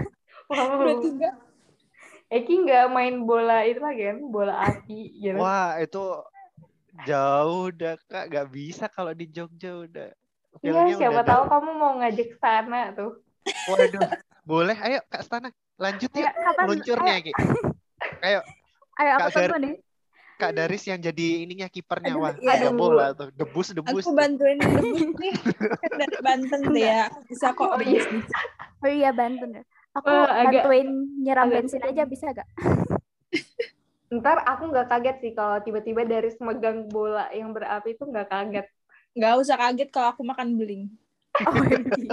wow. 0.48 0.80
23. 1.00 1.28
Eki 2.32 2.64
nggak 2.64 2.88
main 2.88 3.22
bola 3.22 3.62
itu 3.62 3.76
lagi 3.76 4.06
kan 4.06 4.18
bola 4.24 4.56
api 4.64 5.20
gitu 5.20 5.36
wah 5.36 5.76
itu 5.76 6.00
jauh 6.92 7.72
udah 7.72 7.96
kak 8.04 8.28
gak 8.28 8.48
bisa 8.52 8.84
kalau 8.86 9.16
di 9.16 9.26
Jogja 9.26 9.72
udah 9.82 10.08
Iya, 10.60 10.94
siapa 10.94 11.24
udah 11.24 11.24
tahu 11.24 11.42
kamu 11.48 11.70
mau 11.74 11.92
ngajak 11.98 12.26
ke 12.28 12.36
sana 12.38 12.92
tuh. 12.92 13.18
Waduh, 13.66 14.04
boleh. 14.44 14.76
Ayo 14.78 15.00
Kak 15.08 15.24
Stana, 15.26 15.48
lanjut 15.80 16.12
Ayo, 16.12 16.22
yuk 16.22 16.30
kapan? 16.30 16.64
luncurnya 16.68 17.14
Ki. 17.24 17.32
Ayo 18.22 18.40
Ayo 19.00 19.10
aku 19.16 19.20
Kak 19.26 19.32
tunggu 19.32 19.56
nih. 19.58 19.74
Kak 20.38 20.52
Daris 20.54 20.84
yang 20.86 21.00
jadi 21.00 21.26
ininya 21.48 21.66
kipernya. 21.72 22.14
Wah, 22.14 22.36
iya. 22.38 22.62
ada 22.62 22.68
bola 22.70 23.16
tuh. 23.16 23.32
Debus, 23.34 23.72
debus. 23.74 24.04
Aku 24.06 24.14
bantuin 24.14 24.60
debus 24.60 25.02
nih. 25.18 25.32
Kan 25.82 25.92
dari 25.98 26.16
Banten 26.20 26.60
deh 26.70 26.84
ya. 26.84 27.02
Bisa 27.26 27.56
kok. 27.56 27.74
Oh, 27.74 27.82
iya. 27.82 28.02
Oh 28.84 28.90
iya 28.92 29.10
Banten 29.10 29.56
ya. 29.56 29.62
Aku 29.98 30.08
Wah, 30.12 30.30
agak- 30.46 30.68
bantuin 30.68 30.88
nyiram 31.18 31.48
agak 31.48 31.54
bensin 31.64 31.80
aja 31.82 32.02
bisa 32.06 32.26
gak? 32.30 32.46
Ntar 34.12 34.44
aku 34.44 34.68
nggak 34.68 34.88
kaget 34.92 35.16
sih 35.24 35.32
kalau 35.32 35.56
tiba-tiba 35.64 36.04
dari 36.04 36.28
megang 36.36 36.84
bola 36.92 37.32
yang 37.32 37.48
berapi 37.56 37.96
itu 37.96 38.04
nggak 38.04 38.28
kaget. 38.28 38.66
Nggak 39.16 39.34
usah 39.40 39.56
kaget 39.56 39.88
kalau 39.88 40.08
aku 40.12 40.22
makan 40.24 40.56
beling. 40.60 40.84
Oh, 41.48 41.64
iya. 41.64 42.12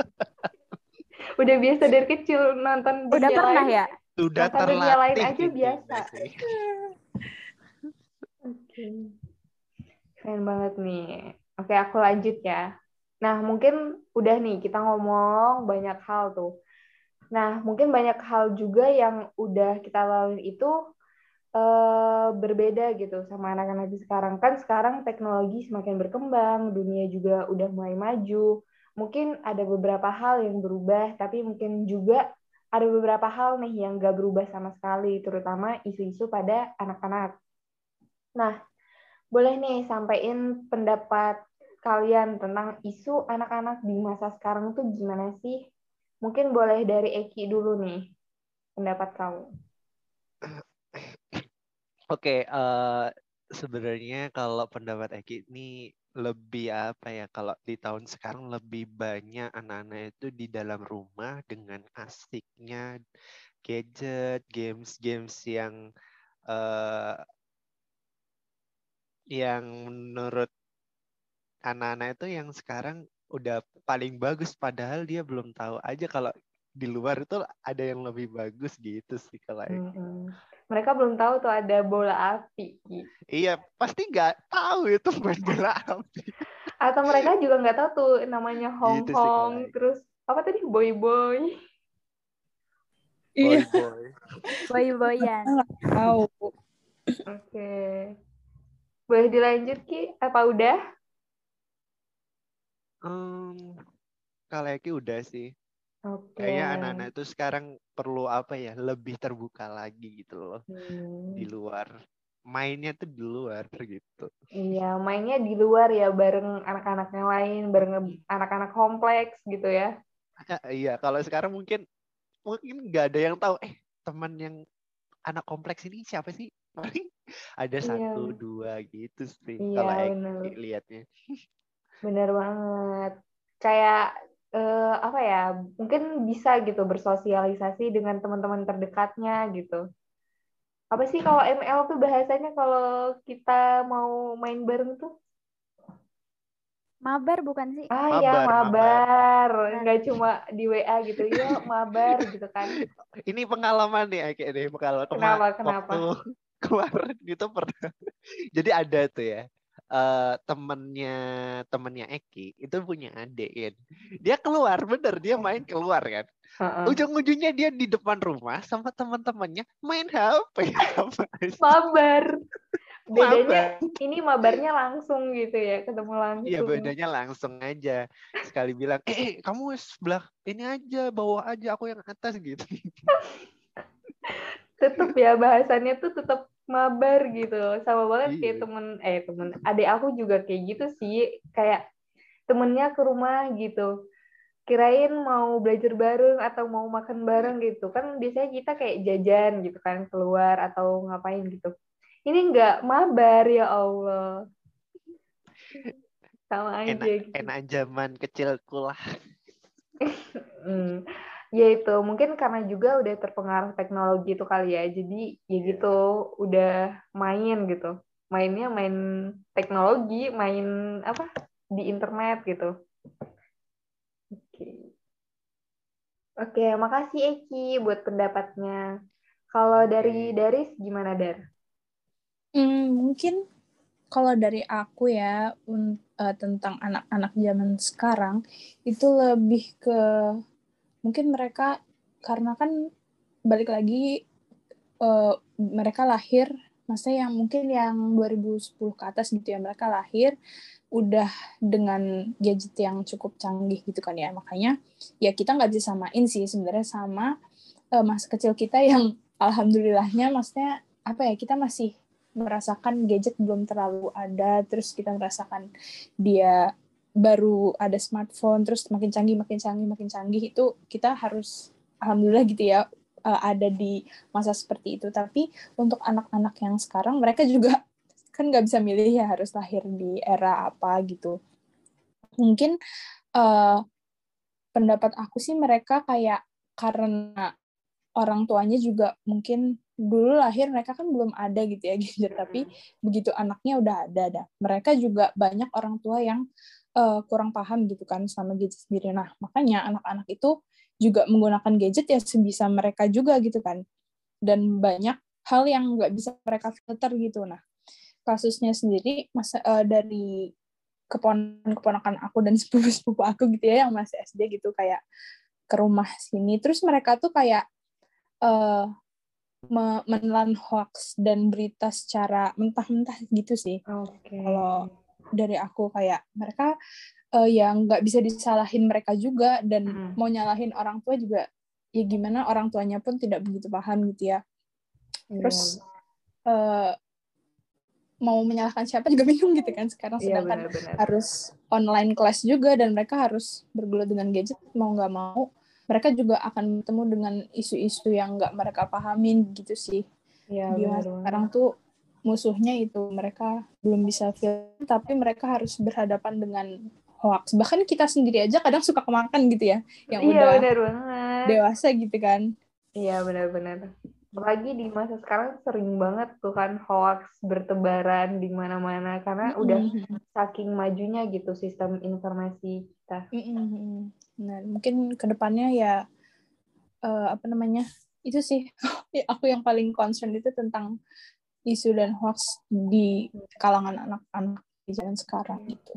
Udah 1.36 1.56
biasa 1.60 1.92
dari 1.92 2.08
kecil 2.08 2.56
nonton 2.56 3.12
Udah 3.12 3.30
pernah 3.30 3.68
lain. 3.68 3.76
ya? 3.84 3.86
Sudah 4.16 4.48
Masa 4.48 4.60
dunia 4.64 4.96
lain 4.96 5.16
terlatih. 5.20 5.28
aja 5.28 5.44
gitu, 5.44 5.56
biasa. 5.60 5.98
Oke. 8.50 8.86
Keren 10.20 10.42
banget 10.48 10.74
nih. 10.80 11.08
Oke, 11.60 11.74
aku 11.76 11.96
lanjut 12.00 12.38
ya. 12.40 12.80
Nah, 13.20 13.36
mungkin 13.44 14.00
udah 14.16 14.36
nih 14.40 14.64
kita 14.64 14.80
ngomong 14.80 15.68
banyak 15.68 16.00
hal 16.08 16.32
tuh. 16.32 16.64
Nah, 17.28 17.60
mungkin 17.60 17.92
banyak 17.92 18.20
hal 18.24 18.56
juga 18.56 18.88
yang 18.88 19.28
udah 19.36 19.84
kita 19.84 20.00
lalui 20.00 20.56
itu 20.56 20.70
uh, 21.54 22.30
berbeda 22.36 22.94
gitu 22.98 23.26
sama 23.30 23.54
anak-anak 23.58 23.94
sekarang. 24.06 24.38
Kan 24.38 24.62
sekarang 24.62 24.96
teknologi 25.06 25.66
semakin 25.70 25.96
berkembang, 25.98 26.74
dunia 26.74 27.10
juga 27.10 27.50
udah 27.50 27.70
mulai 27.72 27.96
maju. 27.98 28.62
Mungkin 28.98 29.42
ada 29.48 29.64
beberapa 29.64 30.10
hal 30.12 30.44
yang 30.44 30.60
berubah, 30.60 31.16
tapi 31.16 31.42
mungkin 31.42 31.88
juga 31.88 32.30
ada 32.70 32.86
beberapa 32.86 33.26
hal 33.26 33.58
nih 33.64 33.88
yang 33.88 33.98
gak 33.98 34.14
berubah 34.14 34.46
sama 34.54 34.76
sekali, 34.78 35.24
terutama 35.26 35.82
isu-isu 35.88 36.30
pada 36.30 36.76
anak-anak. 36.78 37.40
Nah, 38.38 38.62
boleh 39.30 39.58
nih 39.58 39.90
sampaikan 39.90 40.70
pendapat 40.70 41.42
kalian 41.80 42.38
tentang 42.38 42.78
isu 42.84 43.26
anak-anak 43.26 43.82
di 43.82 43.96
masa 43.98 44.36
sekarang 44.38 44.76
tuh 44.78 44.86
gimana 44.94 45.34
sih? 45.40 45.66
Mungkin 46.20 46.52
boleh 46.52 46.84
dari 46.84 47.16
Eki 47.16 47.48
dulu 47.48 47.80
nih, 47.80 48.12
pendapat 48.76 49.10
kamu. 49.16 49.44
Oke, 52.10 52.42
eh, 52.42 53.08
sebenarnya 53.54 54.34
kalau 54.34 54.66
pendapat 54.66 55.22
Eki 55.22 55.46
ini 55.46 55.94
lebih 56.18 56.74
apa 56.74 57.14
ya? 57.14 57.26
Kalau 57.30 57.54
di 57.62 57.78
tahun 57.78 58.10
sekarang 58.10 58.50
lebih 58.50 58.90
banyak 58.90 59.54
anak-anak 59.54 60.18
itu 60.18 60.34
di 60.34 60.50
dalam 60.50 60.82
rumah 60.82 61.46
dengan 61.46 61.86
asiknya 61.94 62.98
gadget, 63.62 64.42
games-games 64.50 65.46
yang 65.46 65.94
uh, 66.50 67.14
yang 69.30 69.64
menurut 69.86 70.50
anak-anak 71.62 72.18
itu 72.18 72.26
yang 72.42 72.50
sekarang 72.50 73.06
udah 73.30 73.62
paling 73.86 74.18
bagus 74.18 74.58
padahal 74.58 75.06
dia 75.06 75.22
belum 75.22 75.54
tahu 75.54 75.78
aja 75.86 76.10
kalau 76.10 76.34
di 76.74 76.90
luar 76.90 77.22
itu 77.22 77.46
ada 77.62 77.84
yang 77.86 78.02
lebih 78.02 78.34
bagus 78.34 78.74
gitu 78.82 79.22
sih 79.22 79.38
kalau 79.46 79.70
mm 79.70 79.94
-hmm. 79.94 80.34
Mereka 80.70 80.94
belum 80.94 81.18
tahu 81.18 81.42
tuh 81.42 81.50
ada 81.50 81.82
bola 81.82 82.38
api 82.38 82.78
gitu. 82.86 83.10
iya 83.26 83.58
pasti 83.76 84.06
nggak 84.06 84.38
tahu 84.54 84.94
itu 84.94 85.10
main 85.18 85.42
bola 85.42 85.74
api. 85.74 86.24
Atau 86.78 87.02
mereka 87.04 87.42
juga 87.42 87.56
nggak 87.60 87.78
tahu 87.78 87.90
tuh 87.98 88.12
namanya 88.30 88.70
Hong 88.78 89.04
gitu 89.04 89.18
Kong 89.18 89.54
sih, 89.66 89.74
terus 89.74 89.98
apa 90.30 90.46
tadi? 90.46 90.62
Boy 90.62 90.94
boy. 90.94 91.42
Iya. 93.34 93.66
Boy 94.70 94.94
boy. 94.94 95.18
Boyan. 95.18 95.46
Tahu. 95.90 96.24
Oke. 97.26 97.72
Boleh 99.10 99.28
dilanjut 99.34 99.80
ki? 99.90 100.14
Apa 100.22 100.46
udah? 100.46 100.78
Um, 103.02 103.74
kalau 104.52 104.70
Eki 104.70 104.94
udah 104.94 105.24
sih. 105.26 105.56
Oke. 106.00 106.40
Kayaknya 106.40 106.66
anak-anak 106.80 107.08
itu 107.12 107.24
sekarang 107.28 107.66
perlu 107.92 108.32
apa 108.32 108.56
ya? 108.56 108.72
Lebih 108.78 109.20
terbuka 109.20 109.68
lagi 109.68 110.24
gitu 110.24 110.40
loh. 110.40 110.62
Hmm. 110.72 111.36
Di 111.36 111.44
luar. 111.44 111.88
Mainnya 112.48 112.96
tuh 112.96 113.10
di 113.12 113.20
luar 113.20 113.68
gitu. 113.68 114.32
Iya, 114.50 114.98
mainnya 114.98 115.38
di 115.38 115.54
luar 115.54 115.92
ya 115.94 116.10
bareng 116.10 116.64
anak-anak 116.66 117.14
yang 117.14 117.28
lain, 117.30 117.62
bareng 117.70 117.94
anak-anak 118.26 118.72
kompleks 118.74 119.38
gitu 119.46 119.68
ya. 119.68 120.00
iya, 120.72 120.96
kalau 120.98 121.20
sekarang 121.20 121.52
mungkin 121.52 121.84
mungkin 122.42 122.90
nggak 122.90 123.06
ada 123.14 123.20
yang 123.20 123.36
tahu 123.36 123.60
eh 123.60 123.76
teman 124.08 124.34
yang 124.40 124.56
anak 125.22 125.46
kompleks 125.46 125.86
ini 125.86 126.02
siapa 126.08 126.32
sih? 126.32 126.50
Paling 126.80 127.06
ada 127.60 127.78
iya. 127.78 127.86
satu 127.86 128.34
dua 128.34 128.80
gitu 128.88 129.28
sih 129.28 129.60
iya, 129.60 129.76
kalau 129.76 129.94
lihatnya. 130.58 131.04
Bener 132.06 132.30
banget. 132.32 133.14
Kayak 133.60 134.16
uh, 134.54 134.96
apa 135.00 135.20
ya? 135.22 135.44
Mungkin 135.78 136.26
bisa 136.26 136.62
gitu 136.66 136.82
bersosialisasi 136.86 137.94
dengan 137.94 138.18
teman-teman 138.22 138.66
terdekatnya 138.66 139.50
gitu. 139.54 139.90
Apa 140.90 141.06
sih 141.06 141.22
kalau 141.22 141.46
ML 141.46 141.86
tuh 141.86 141.98
bahasanya 142.02 142.52
kalau 142.58 143.14
kita 143.30 143.86
mau 143.86 144.34
main 144.34 144.66
bareng 144.66 144.98
tuh? 144.98 145.14
Mabar 147.00 147.40
bukan 147.46 147.72
sih? 147.78 147.88
Ah 147.88 148.12
mabar, 148.12 148.20
ya 148.20 148.34
mabar, 148.44 149.52
nggak 149.86 150.00
cuma 150.04 150.44
di 150.52 150.68
WA 150.68 150.98
gitu 151.08 151.24
ya 151.32 151.64
mabar 151.64 152.20
gitu 152.28 152.48
kan. 152.52 152.68
Ini 153.30 153.48
pengalaman 153.48 154.12
nih 154.12 154.36
kayak 154.36 154.52
nih 154.52 154.68
pengalaman. 154.68 155.08
Kenapa 155.08 155.48
kenapa? 155.56 155.92
Waktu 155.96 156.02
kemarin 156.66 157.18
gitu 157.24 157.46
pernah. 157.54 157.90
Jadi 158.58 158.70
ada 158.74 159.02
tuh 159.08 159.24
ya 159.24 159.42
uh, 159.90 160.38
temennya 160.46 161.18
temennya 161.68 162.06
Eki 162.08 162.56
itu 162.58 162.76
punya 162.86 163.10
adik 163.18 163.52
kan. 163.52 163.76
Dia 164.22 164.36
keluar 164.38 164.80
bener 164.86 165.16
dia 165.20 165.36
main 165.36 165.66
keluar 165.66 166.02
kan. 166.02 166.26
Uh-uh. 166.58 166.90
Ujung-ujungnya 166.90 167.52
dia 167.54 167.70
di 167.70 167.86
depan 167.86 168.18
rumah 168.22 168.62
sama 168.66 168.90
teman-temannya 168.94 169.66
main 169.82 170.08
HP. 170.10 170.74
Mabar. 171.64 172.26
Bedanya 173.10 173.82
Mabar. 173.82 173.98
ini 174.06 174.18
mabarnya 174.22 174.70
langsung 174.70 175.34
gitu 175.34 175.58
ya, 175.58 175.82
ketemu 175.82 176.14
langsung. 176.14 176.46
Iya, 176.46 176.62
bedanya 176.62 177.08
langsung 177.10 177.58
aja. 177.58 178.06
Sekali 178.46 178.78
bilang, 178.78 179.02
"Eh, 179.10 179.18
eh 179.18 179.32
kamu 179.42 179.74
sebelah 179.82 180.30
ini 180.46 180.62
aja, 180.62 181.10
bawa 181.10 181.50
aja 181.50 181.74
aku 181.74 181.90
yang 181.90 182.06
atas 182.06 182.38
gitu." 182.38 182.62
tetep 184.80 185.12
ya 185.18 185.36
bahasannya 185.36 185.98
tuh 186.00 186.12
tetap 186.16 186.48
mabar 186.70 187.34
gitu. 187.34 187.82
Sama 187.82 188.06
banget 188.06 188.38
iya. 188.38 188.40
kayak 188.40 188.58
temen 188.62 188.86
eh 189.02 189.20
temen 189.26 189.48
adik 189.66 189.88
aku 189.90 190.14
juga 190.14 190.46
kayak 190.46 190.62
gitu 190.70 190.86
sih. 191.02 191.42
Kayak 191.52 191.90
temennya 192.46 192.94
ke 192.94 193.02
rumah 193.02 193.50
gitu. 193.58 194.06
Kirain 194.70 195.10
mau 195.10 195.58
belajar 195.58 195.98
bareng 195.98 196.38
atau 196.38 196.70
mau 196.70 196.86
makan 196.86 197.26
bareng 197.26 197.58
gitu. 197.60 197.90
Kan 197.90 198.22
biasanya 198.22 198.50
kita 198.54 198.72
kayak 198.78 198.98
jajan 199.02 199.54
gitu 199.66 199.82
kan 199.82 200.06
keluar 200.14 200.62
atau 200.62 201.10
ngapain 201.10 201.42
gitu. 201.50 201.74
Ini 202.22 202.54
enggak 202.54 202.86
mabar 202.86 203.50
ya 203.50 203.66
Allah. 203.66 204.46
Sama 206.46 206.86
aja 206.86 206.94
enak, 206.94 207.08
gitu. 207.10 207.30
enak 207.34 207.58
zaman 207.66 208.10
kecilku 208.16 208.78
lah. 208.78 209.02
Hmm 210.60 211.04
ya 211.50 211.68
itu 211.74 211.94
mungkin 212.06 212.38
karena 212.38 212.62
juga 212.70 213.02
udah 213.02 213.16
terpengaruh 213.18 213.72
teknologi 213.74 214.38
itu 214.38 214.46
kali 214.46 214.78
ya 214.78 214.86
jadi 214.86 215.22
ya 215.34 215.50
iya. 215.50 215.60
gitu 215.74 215.96
udah 216.38 216.74
main 217.14 217.58
gitu. 217.66 218.02
Mainnya 218.30 218.70
main 218.70 218.96
teknologi 219.58 220.30
main 220.30 221.00
apa 221.02 221.34
di 221.70 221.90
internet 221.90 222.46
gitu. 222.46 222.78
Oke. 224.30 224.94
Oke 226.40 226.66
makasih 226.78 227.22
Eki 227.46 227.82
buat 227.82 228.06
pendapatnya. 228.06 229.02
Kalau 229.50 229.90
dari 229.90 230.30
Daris 230.38 230.70
gimana 230.78 231.18
Dar? 231.18 231.42
Hmm, 232.54 232.94
mungkin 232.94 233.50
kalau 234.10 234.34
dari 234.34 234.66
aku 234.66 235.10
ya 235.14 235.54
uh, 235.54 236.34
tentang 236.38 236.82
anak-anak 236.82 237.34
zaman 237.38 237.78
sekarang 237.78 238.42
itu 238.86 239.06
lebih 239.06 239.78
ke 239.78 240.02
mungkin 241.06 241.32
mereka 241.32 241.80
karena 242.20 242.56
kan 242.60 242.92
balik 243.44 243.72
lagi 243.72 244.28
uh, 245.00 245.40
mereka 245.56 246.04
lahir 246.04 246.52
maksudnya 246.90 247.30
yang 247.30 247.34
mungkin 247.38 247.70
yang 247.70 247.96
2010 248.18 248.76
ke 248.98 249.04
atas 249.06 249.30
gitu 249.30 249.46
ya 249.46 249.62
mereka 249.62 249.86
lahir 249.88 250.36
udah 250.90 251.30
dengan 251.62 252.34
gadget 252.42 252.74
yang 252.82 253.06
cukup 253.06 253.38
canggih 253.38 253.86
gitu 253.86 254.02
kan 254.02 254.18
ya. 254.18 254.34
Makanya 254.34 254.82
ya 255.22 255.32
kita 255.38 255.54
nggak 255.54 255.70
bisa 255.70 255.94
samain 255.94 256.26
sih 256.26 256.50
sebenarnya 256.50 256.86
sama 256.86 257.38
uh, 257.94 258.02
masa 258.02 258.26
kecil 258.26 258.58
kita 258.58 258.82
yang 258.82 259.14
alhamdulillahnya 259.38 260.34
maksudnya 260.34 260.82
apa 261.06 261.30
ya 261.30 261.34
kita 261.38 261.56
masih 261.56 261.94
merasakan 262.34 263.10
gadget 263.10 263.38
belum 263.38 263.66
terlalu 263.66 264.14
ada 264.14 264.62
terus 264.66 264.94
kita 264.94 265.14
merasakan 265.14 265.74
dia 266.18 266.74
baru 267.14 267.74
ada 267.82 267.98
smartphone 267.98 268.64
terus 268.64 268.86
makin 268.94 269.10
canggih 269.10 269.36
makin 269.36 269.58
canggih 269.58 269.88
makin 269.90 270.08
canggih 270.08 270.54
itu 270.54 270.78
kita 270.88 271.18
harus 271.18 271.74
alhamdulillah 272.00 272.46
gitu 272.48 272.64
ya 272.64 272.88
uh, 273.24 273.40
ada 273.44 273.68
di 273.68 274.04
masa 274.32 274.56
seperti 274.56 275.00
itu. 275.00 275.08
Tapi 275.12 275.52
untuk 275.76 276.00
anak-anak 276.04 276.56
yang 276.64 276.76
sekarang 276.80 277.20
mereka 277.20 277.44
juga 277.44 277.84
kan 278.36 278.48
nggak 278.48 278.66
bisa 278.66 278.80
milih 278.80 279.20
ya 279.20 279.26
harus 279.28 279.52
lahir 279.52 279.84
di 279.84 280.20
era 280.24 280.72
apa 280.72 281.00
gitu. 281.04 281.44
Mungkin 282.40 282.80
uh, 283.36 283.84
pendapat 284.72 285.12
aku 285.20 285.38
sih 285.44 285.58
mereka 285.58 286.08
kayak 286.08 286.48
karena 286.80 287.52
orang 288.16 288.48
tuanya 288.48 288.80
juga 288.80 289.20
mungkin 289.28 289.76
dulu 290.00 290.40
lahir 290.40 290.72
mereka 290.72 290.96
kan 290.96 291.12
belum 291.12 291.36
ada 291.36 291.60
gitu 291.68 291.84
ya 291.84 292.00
gadget 292.02 292.32
tapi 292.32 292.64
begitu 293.04 293.36
anaknya 293.36 293.84
udah 293.84 293.96
ada 294.08 294.24
dah 294.32 294.46
mereka 294.64 294.96
juga 294.96 295.36
banyak 295.36 295.68
orang 295.76 296.00
tua 296.00 296.24
yang 296.24 296.48
uh, 297.00 297.24
kurang 297.24 297.56
paham 297.56 297.88
gitu 297.88 298.04
kan 298.04 298.28
sama 298.28 298.60
gadget 298.60 298.84
sendiri. 298.84 299.16
Nah, 299.16 299.32
makanya 299.40 299.88
anak-anak 299.88 300.28
itu 300.28 300.60
juga 301.00 301.24
menggunakan 301.32 301.80
gadget 301.80 302.12
ya 302.12 302.20
sebisa 302.20 302.68
mereka 302.68 303.08
juga 303.08 303.40
gitu 303.40 303.64
kan. 303.64 303.88
Dan 304.44 304.84
banyak 304.84 305.16
hal 305.48 305.64
yang 305.66 305.96
nggak 305.96 306.12
bisa 306.12 306.36
mereka 306.44 306.76
filter 306.76 307.16
gitu. 307.16 307.48
Nah, 307.48 307.64
kasusnya 308.28 308.76
sendiri 308.76 309.32
masa 309.32 309.64
uh, 309.64 309.82
dari 309.88 310.52
keponakan-keponakan 311.10 312.22
aku 312.22 312.46
dan 312.46 312.54
sepupu-sepupu 312.62 313.26
aku 313.26 313.50
gitu 313.58 313.66
ya 313.66 313.88
yang 313.88 313.92
masih 313.96 314.20
SD 314.22 314.60
gitu 314.60 314.76
kayak 314.76 315.02
ke 315.70 315.76
rumah 315.78 316.10
sini 316.18 316.58
terus 316.58 316.82
mereka 316.82 317.18
tuh 317.18 317.30
kayak 317.30 317.66
uh, 318.42 318.90
menelan 319.70 320.56
hoax 320.56 321.14
dan 321.20 321.52
berita 321.52 321.92
secara 321.92 322.56
mentah-mentah 322.56 323.28
gitu 323.30 323.54
sih 323.60 323.84
okay. 323.86 324.40
kalau 324.40 324.88
dari 325.32 325.56
aku 325.56 325.94
kayak 325.94 326.26
mereka 326.34 326.78
uh, 327.34 327.48
ya 327.50 327.74
nggak 327.74 328.02
bisa 328.02 328.20
disalahin 328.22 328.90
mereka 328.90 329.14
juga 329.14 329.62
dan 329.62 329.88
hmm. 329.88 330.12
mau 330.18 330.30
nyalahin 330.30 330.74
orang 330.74 331.02
tua 331.06 331.18
juga 331.18 331.50
ya 331.90 332.04
gimana 332.06 332.46
orang 332.46 332.70
tuanya 332.70 333.02
pun 333.02 333.18
tidak 333.18 333.42
begitu 333.42 333.66
paham 333.70 334.10
gitu 334.14 334.38
ya 334.38 334.40
terus 335.30 335.82
yeah. 336.46 336.50
uh, 336.50 336.92
mau 338.20 338.44
menyalahkan 338.44 338.86
siapa 338.86 339.08
juga 339.10 339.26
bingung 339.30 339.56
gitu 339.58 339.72
kan 339.74 339.88
sekarang 339.90 340.20
iya, 340.22 340.42
sedangkan 340.42 340.70
bener, 340.70 340.74
bener. 340.76 340.96
harus 341.00 341.56
online 341.72 342.12
kelas 342.14 342.46
juga 342.46 342.76
dan 342.76 342.94
mereka 342.94 343.16
harus 343.30 343.66
bergelut 343.74 344.10
dengan 344.12 344.30
gadget 344.30 344.60
mau 344.76 344.94
nggak 344.94 345.12
mau 345.12 345.50
mereka 345.90 346.14
juga 346.14 346.38
akan 346.46 346.82
bertemu 346.82 347.04
dengan 347.10 347.34
isu-isu 347.50 348.14
yang 348.14 348.38
nggak 348.38 348.54
mereka 348.54 348.86
pahamin 348.86 349.50
gitu 349.58 349.74
sih 349.74 350.06
ya, 350.46 350.70
di 350.78 350.86
sekarang 350.86 351.50
tuh 351.50 351.74
musuhnya 352.26 352.76
itu 352.78 353.00
mereka 353.12 353.64
belum 353.84 354.04
bisa 354.04 354.32
feel 354.36 354.72
tapi 354.84 355.16
mereka 355.16 355.60
harus 355.60 355.80
berhadapan 355.80 356.40
dengan 356.40 356.68
hoax 357.20 357.56
bahkan 357.56 357.84
kita 357.84 358.08
sendiri 358.08 358.48
aja 358.48 358.64
kadang 358.64 358.84
suka 358.84 359.04
kemakan 359.04 359.52
gitu 359.52 359.76
ya 359.76 359.80
yang 360.08 360.24
iya, 360.24 360.32
udah 360.32 360.48
bener 360.56 360.78
banget. 360.80 361.46
dewasa 361.52 361.88
gitu 361.92 362.18
kan 362.20 362.42
iya 362.96 363.24
benar-benar 363.24 363.92
apalagi 364.30 364.78
di 364.78 364.86
masa 364.94 365.18
sekarang 365.18 365.58
sering 365.66 365.98
banget 365.98 366.30
tuh 366.38 366.54
kan 366.54 366.78
hoax 366.86 367.26
bertebaran 367.42 368.38
di 368.38 368.54
mana-mana 368.54 369.18
karena 369.26 369.58
mm-hmm. 369.58 369.62
udah 369.66 369.80
saking 370.38 370.70
majunya 370.70 371.26
gitu 371.34 371.58
sistem 371.58 371.98
informasi 371.98 372.86
kita. 372.86 373.26
Mm-hmm. 373.34 373.98
Nah, 374.46 374.58
mungkin 374.70 375.18
ke 375.18 375.26
depannya 375.26 375.74
ya 375.74 375.94
uh, 377.02 377.28
apa 377.34 377.46
namanya 377.50 377.90
itu 378.22 378.38
sih 378.46 378.70
aku 379.34 379.50
yang 379.50 379.66
paling 379.66 379.90
concern 379.98 380.30
itu 380.38 380.54
tentang 380.54 381.02
isu 381.68 381.92
dan 381.96 382.16
hoax 382.16 382.64
di 382.68 383.28
kalangan 383.60 384.00
anak-anak 384.00 384.64
di 384.88 384.92
zaman 384.96 385.16
sekarang 385.16 385.62
itu. 385.68 385.96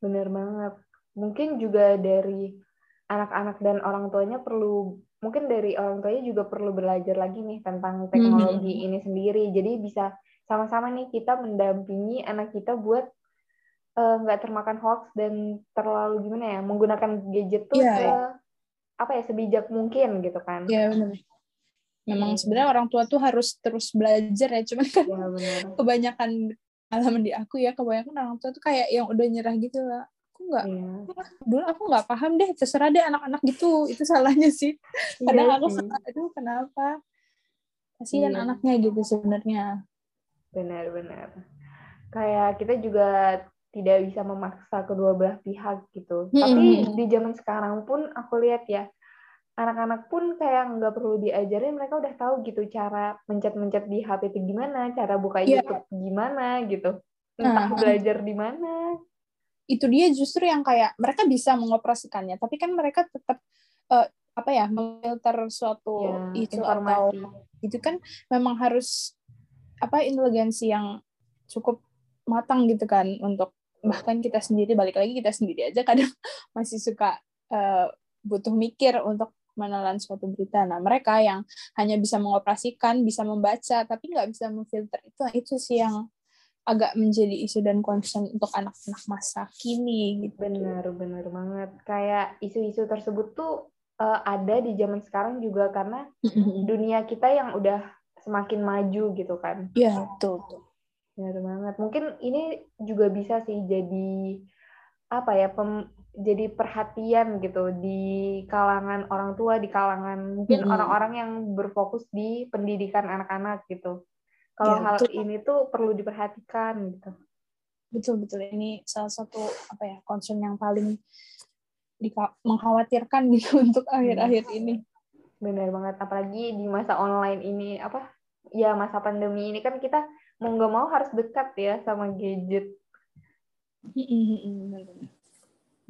Bener 0.00 0.28
banget. 0.28 0.74
Mungkin 1.16 1.58
juga 1.58 1.96
dari 1.96 2.54
anak-anak 3.10 3.58
dan 3.58 3.82
orang 3.82 4.08
tuanya 4.14 4.38
perlu 4.38 4.96
mungkin 5.20 5.50
dari 5.50 5.76
orang 5.76 6.00
tuanya 6.00 6.22
juga 6.24 6.42
perlu 6.48 6.72
belajar 6.72 7.18
lagi 7.18 7.44
nih 7.44 7.60
tentang 7.60 8.08
teknologi 8.08 8.72
mm 8.72 8.78
-hmm. 8.80 8.86
ini 8.86 8.98
sendiri. 9.02 9.44
Jadi 9.52 9.72
bisa 9.82 10.14
sama-sama 10.46 10.88
nih 10.94 11.10
kita 11.10 11.36
mendampingi 11.38 12.22
anak 12.24 12.54
kita 12.54 12.78
buat 12.78 13.06
eh, 13.98 14.16
nggak 14.22 14.38
uh, 14.38 14.42
termakan 14.42 14.78
hoax 14.78 15.10
dan 15.18 15.62
terlalu 15.74 16.26
gimana 16.26 16.58
ya 16.58 16.60
menggunakan 16.62 17.10
gadget 17.30 17.66
tuh 17.70 17.82
yeah, 17.82 17.96
se, 17.98 18.02
yeah. 18.06 18.28
apa 18.98 19.10
ya 19.18 19.22
sebijak 19.26 19.66
mungkin 19.68 20.22
gitu 20.22 20.40
kan. 20.42 20.66
Iya 20.70 20.78
yeah, 20.78 20.88
benar. 20.94 21.10
Memang 22.08 22.34
hmm. 22.34 22.40
sebenarnya 22.40 22.68
orang 22.72 22.86
tua 22.88 23.04
tuh 23.04 23.20
harus 23.20 23.60
terus 23.60 23.92
belajar 23.92 24.48
ya, 24.48 24.62
cuman 24.64 24.86
kan 24.88 25.06
yeah, 25.36 25.62
kebanyakan 25.76 26.30
alaman 26.90 27.22
di 27.22 27.30
aku 27.30 27.62
ya 27.62 27.70
kebanyakan 27.70 28.14
orang 28.18 28.36
tua 28.42 28.50
tuh 28.50 28.62
kayak 28.62 28.90
yang 28.90 29.06
udah 29.06 29.26
nyerah 29.30 29.54
gitu 29.54 29.78
lah 29.78 30.10
aku 30.34 30.40
nggak 30.50 30.64
iya. 30.66 30.90
dulu 31.46 31.64
aku 31.68 31.82
nggak 31.86 32.06
paham 32.08 32.32
deh 32.40 32.50
terserah 32.56 32.88
deh 32.90 33.04
anak-anak 33.04 33.40
gitu 33.46 33.86
itu 33.86 34.02
salahnya 34.02 34.50
sih 34.50 34.74
iya 35.20 35.26
kadang 35.28 35.46
iya 35.46 35.56
aku 35.60 35.68
salah 35.70 36.00
itu 36.02 36.22
kenapa 36.34 36.86
kasihan 38.00 38.32
iya. 38.32 38.42
anaknya 38.42 38.72
gitu 38.80 39.00
sebenarnya 39.04 39.64
benar-benar 40.50 41.28
kayak 42.10 42.58
kita 42.58 42.74
juga 42.82 43.08
tidak 43.70 44.10
bisa 44.10 44.26
memaksa 44.26 44.82
kedua 44.82 45.14
belah 45.14 45.38
pihak 45.46 45.86
gitu 45.94 46.26
hmm. 46.34 46.40
tapi 46.42 46.66
di 46.98 47.04
zaman 47.06 47.32
sekarang 47.38 47.86
pun 47.86 48.10
aku 48.18 48.42
lihat 48.42 48.66
ya 48.66 48.90
anak-anak 49.60 50.08
pun 50.08 50.40
kayak 50.40 50.80
nggak 50.80 50.92
perlu 50.96 51.20
diajarin 51.20 51.76
mereka 51.76 52.00
udah 52.00 52.14
tahu 52.16 52.40
gitu 52.48 52.64
cara 52.72 53.20
mencet-mencet 53.28 53.84
di 53.92 54.00
HP 54.00 54.32
itu 54.32 54.40
gimana 54.48 54.88
cara 54.96 55.20
buka 55.20 55.44
yeah. 55.44 55.60
YouTube 55.60 55.84
gimana 55.92 56.64
gitu. 56.64 56.90
Entah 57.36 57.68
uh, 57.68 57.76
belajar 57.76 58.16
di 58.24 58.32
mana. 58.32 58.96
Itu 59.68 59.86
dia 59.92 60.08
justru 60.10 60.48
yang 60.48 60.64
kayak 60.64 60.96
mereka 60.96 61.28
bisa 61.28 61.54
mengoperasikannya 61.60 62.40
tapi 62.40 62.56
kan 62.56 62.72
mereka 62.72 63.04
tetap 63.12 63.38
uh, 63.92 64.08
apa 64.32 64.50
ya 64.56 64.66
memfilter 64.72 65.36
suatu 65.52 65.96
ya, 66.06 66.16
isu 66.48 66.62
atau 66.64 67.12
itu 67.60 67.76
kan 67.82 68.00
memang 68.32 68.56
harus 68.56 69.12
apa 69.82 70.00
inteligensi 70.00 70.72
yang 70.72 71.04
cukup 71.50 71.84
matang 72.24 72.64
gitu 72.70 72.86
kan 72.86 73.10
untuk 73.20 73.52
bahkan 73.82 74.22
kita 74.22 74.38
sendiri 74.38 74.78
balik 74.78 74.96
lagi 74.96 75.18
kita 75.18 75.32
sendiri 75.34 75.72
aja 75.74 75.82
kadang 75.82 76.08
masih 76.56 76.78
suka 76.78 77.18
uh, 77.52 77.90
butuh 78.22 78.52
mikir 78.52 79.00
untuk 79.02 79.34
menelan 79.58 79.98
suatu 79.98 80.30
berita. 80.30 80.66
Nah, 80.66 80.78
mereka 80.78 81.18
yang 81.22 81.46
hanya 81.78 81.96
bisa 81.96 82.18
mengoperasikan, 82.18 83.02
bisa 83.06 83.22
membaca, 83.22 83.86
tapi 83.86 84.04
nggak 84.12 84.28
bisa 84.30 84.50
memfilter 84.50 85.00
itu, 85.06 85.22
itu 85.34 85.54
sih 85.58 85.78
yang 85.82 86.10
agak 86.68 86.92
menjadi 86.94 87.34
isu 87.48 87.64
dan 87.64 87.80
concern 87.80 88.28
untuk 88.30 88.52
anak-anak 88.52 89.02
masa 89.08 89.48
kini 89.58 90.28
gitu. 90.28 90.38
Benar, 90.44 90.86
benar 90.94 91.24
banget. 91.26 91.70
Kayak 91.82 92.36
isu-isu 92.44 92.84
tersebut 92.86 93.32
tuh 93.34 93.72
uh, 94.00 94.20
ada 94.22 94.60
di 94.62 94.76
zaman 94.76 95.00
sekarang 95.02 95.42
juga 95.42 95.72
karena 95.72 96.06
dunia 96.64 97.04
kita 97.08 97.26
yang 97.32 97.56
udah 97.56 97.80
semakin 98.20 98.60
maju 98.60 99.04
gitu 99.16 99.36
kan. 99.40 99.72
Iya, 99.72 100.04
betul. 100.04 100.44
Benar 101.16 101.36
banget. 101.40 101.74
Mungkin 101.80 102.04
ini 102.20 102.64
juga 102.80 103.08
bisa 103.08 103.40
sih 103.44 103.64
jadi 103.64 104.40
apa 105.10 105.32
ya 105.34 105.48
pem, 105.50 105.90
jadi 106.10 106.50
perhatian 106.50 107.38
gitu 107.38 107.70
di 107.78 108.42
kalangan 108.50 109.06
orang 109.14 109.38
tua, 109.38 109.62
di 109.62 109.70
kalangan 109.70 110.42
mungkin 110.42 110.66
orang-orang 110.66 111.12
yang 111.14 111.30
berfokus 111.54 112.02
di 112.10 112.50
pendidikan 112.50 113.06
anak-anak 113.06 113.62
gitu. 113.70 114.02
Kalau 114.58 114.76
ya, 114.76 114.84
hal 114.84 114.96
betul. 114.98 115.14
ini 115.14 115.36
tuh 115.40 115.58
perlu 115.70 115.94
diperhatikan 115.94 116.74
gitu. 116.98 117.10
Betul 117.90 118.14
betul. 118.26 118.42
Ini 118.42 118.82
salah 118.84 119.10
satu 119.10 119.40
apa 119.70 119.82
ya 119.86 119.98
concern 120.02 120.42
yang 120.42 120.58
paling 120.58 120.98
mengkhawatirkan 122.42 123.28
gitu 123.38 123.62
untuk 123.62 123.86
akhir-akhir 123.86 124.50
ini. 124.50 124.82
Benar 125.38 125.70
banget. 125.70 125.94
Apalagi 126.02 126.44
di 126.58 126.66
masa 126.66 126.98
online 126.98 127.40
ini 127.40 127.78
apa 127.78 128.10
ya 128.50 128.74
masa 128.74 128.98
pandemi 128.98 129.54
ini 129.54 129.62
kan 129.62 129.78
kita 129.78 130.04
mau 130.42 130.50
nggak 130.58 130.72
mau 130.72 130.86
harus 130.90 131.10
dekat 131.14 131.54
ya 131.54 131.74
sama 131.86 132.10
gadget 132.18 132.72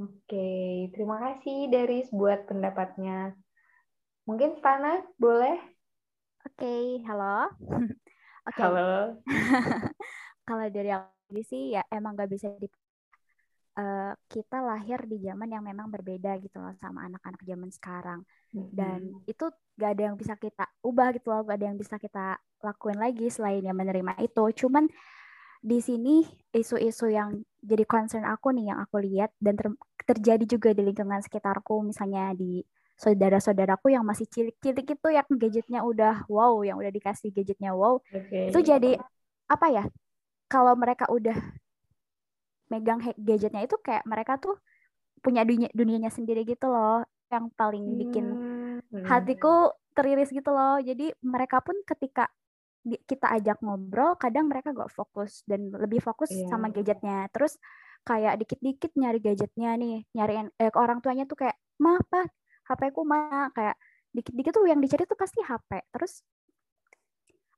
Oke, 0.00 0.88
terima 0.96 1.20
kasih 1.20 1.68
dari 1.68 2.00
buat 2.08 2.48
pendapatnya. 2.48 3.36
Mungkin 4.24 4.56
Stana 4.56 5.04
boleh? 5.20 5.60
Oke, 6.48 7.04
halo. 7.04 7.52
Okay. 8.40 8.64
Halo. 8.64 9.20
Kalau 10.48 10.66
dari 10.72 10.88
aku 10.96 11.44
sih 11.44 11.76
ya 11.76 11.84
emang 11.92 12.16
gak 12.16 12.32
bisa 12.32 12.48
di 12.56 12.64
uh, 13.76 14.16
kita 14.32 14.64
lahir 14.64 15.04
di 15.04 15.20
zaman 15.20 15.52
yang 15.52 15.60
memang 15.60 15.92
berbeda 15.92 16.40
gitu 16.40 16.56
loh 16.56 16.72
sama 16.80 17.04
anak-anak 17.04 17.36
zaman 17.44 17.68
sekarang 17.68 18.20
mm-hmm. 18.56 18.72
dan 18.72 19.00
itu 19.28 19.44
gak 19.76 19.92
ada 19.92 20.02
yang 20.08 20.16
bisa 20.16 20.34
kita 20.40 20.66
ubah 20.80 21.12
gitu 21.14 21.28
loh 21.30 21.44
gak 21.44 21.60
ada 21.60 21.66
yang 21.68 21.78
bisa 21.78 22.00
kita 22.00 22.40
lakuin 22.64 22.96
lagi 22.96 23.28
selain 23.28 23.60
yang 23.60 23.76
menerima 23.76 24.16
itu 24.24 24.64
cuman 24.64 24.88
di 25.60 25.78
sini 25.84 26.24
isu-isu 26.56 27.12
yang 27.12 27.44
jadi 27.60 27.84
concern 27.84 28.24
aku 28.24 28.56
nih 28.56 28.72
yang 28.72 28.80
aku 28.80 29.04
lihat 29.04 29.30
dan 29.36 29.54
ter 29.60 29.68
terjadi 30.08 30.44
juga 30.48 30.72
di 30.72 30.82
lingkungan 30.88 31.20
sekitarku 31.20 31.84
misalnya 31.84 32.32
di 32.32 32.64
saudara-saudaraku 33.00 33.96
yang 33.96 34.04
masih 34.04 34.28
cilik-cilik 34.28 34.84
itu 34.84 35.08
yang 35.08 35.24
gadgetnya 35.24 35.80
udah 35.80 36.28
wow, 36.28 36.60
yang 36.60 36.76
udah 36.76 36.92
dikasih 36.92 37.32
gadgetnya 37.32 37.72
wow, 37.72 37.96
okay. 38.12 38.52
itu 38.52 38.60
jadi 38.60 39.00
apa 39.48 39.66
ya? 39.72 39.84
Kalau 40.52 40.76
mereka 40.76 41.08
udah 41.08 41.36
megang 42.68 43.00
gadgetnya 43.16 43.64
itu 43.64 43.80
kayak 43.80 44.04
mereka 44.04 44.36
tuh 44.36 44.60
punya 45.24 45.48
dunia 45.48 45.72
dunianya 45.72 46.12
sendiri 46.12 46.44
gitu 46.44 46.68
loh, 46.68 47.00
yang 47.32 47.48
paling 47.56 47.96
bikin 47.96 48.24
hmm. 48.92 49.04
hatiku 49.08 49.72
teriris 49.96 50.28
gitu 50.28 50.52
loh. 50.52 50.76
Jadi 50.84 51.16
mereka 51.24 51.64
pun 51.64 51.80
ketika 51.88 52.28
kita 52.82 53.26
ajak 53.36 53.60
ngobrol, 53.60 54.16
kadang 54.16 54.48
mereka 54.48 54.72
gak 54.72 54.92
fokus 54.92 55.44
dan 55.44 55.68
lebih 55.68 56.00
fokus 56.00 56.32
yeah. 56.32 56.48
sama 56.48 56.72
gadgetnya. 56.72 57.28
Terus 57.30 57.60
kayak 58.04 58.40
dikit-dikit 58.40 58.96
nyari 58.96 59.20
gadgetnya 59.20 59.76
nih, 59.76 60.04
nyariin 60.16 60.48
eh, 60.56 60.72
orang 60.72 61.04
tuanya 61.04 61.28
tuh 61.28 61.36
kayak, 61.44 61.56
ma 61.80 62.00
apa 62.00 62.28
HP 62.70 62.94
ku 62.94 63.02
mana 63.02 63.50
kayak 63.50 63.74
dikit-dikit 64.14 64.52
tuh 64.54 64.66
yang 64.66 64.78
dicari 64.78 65.06
tuh 65.06 65.18
pasti 65.18 65.42
HP 65.42 65.90
terus 65.90 66.22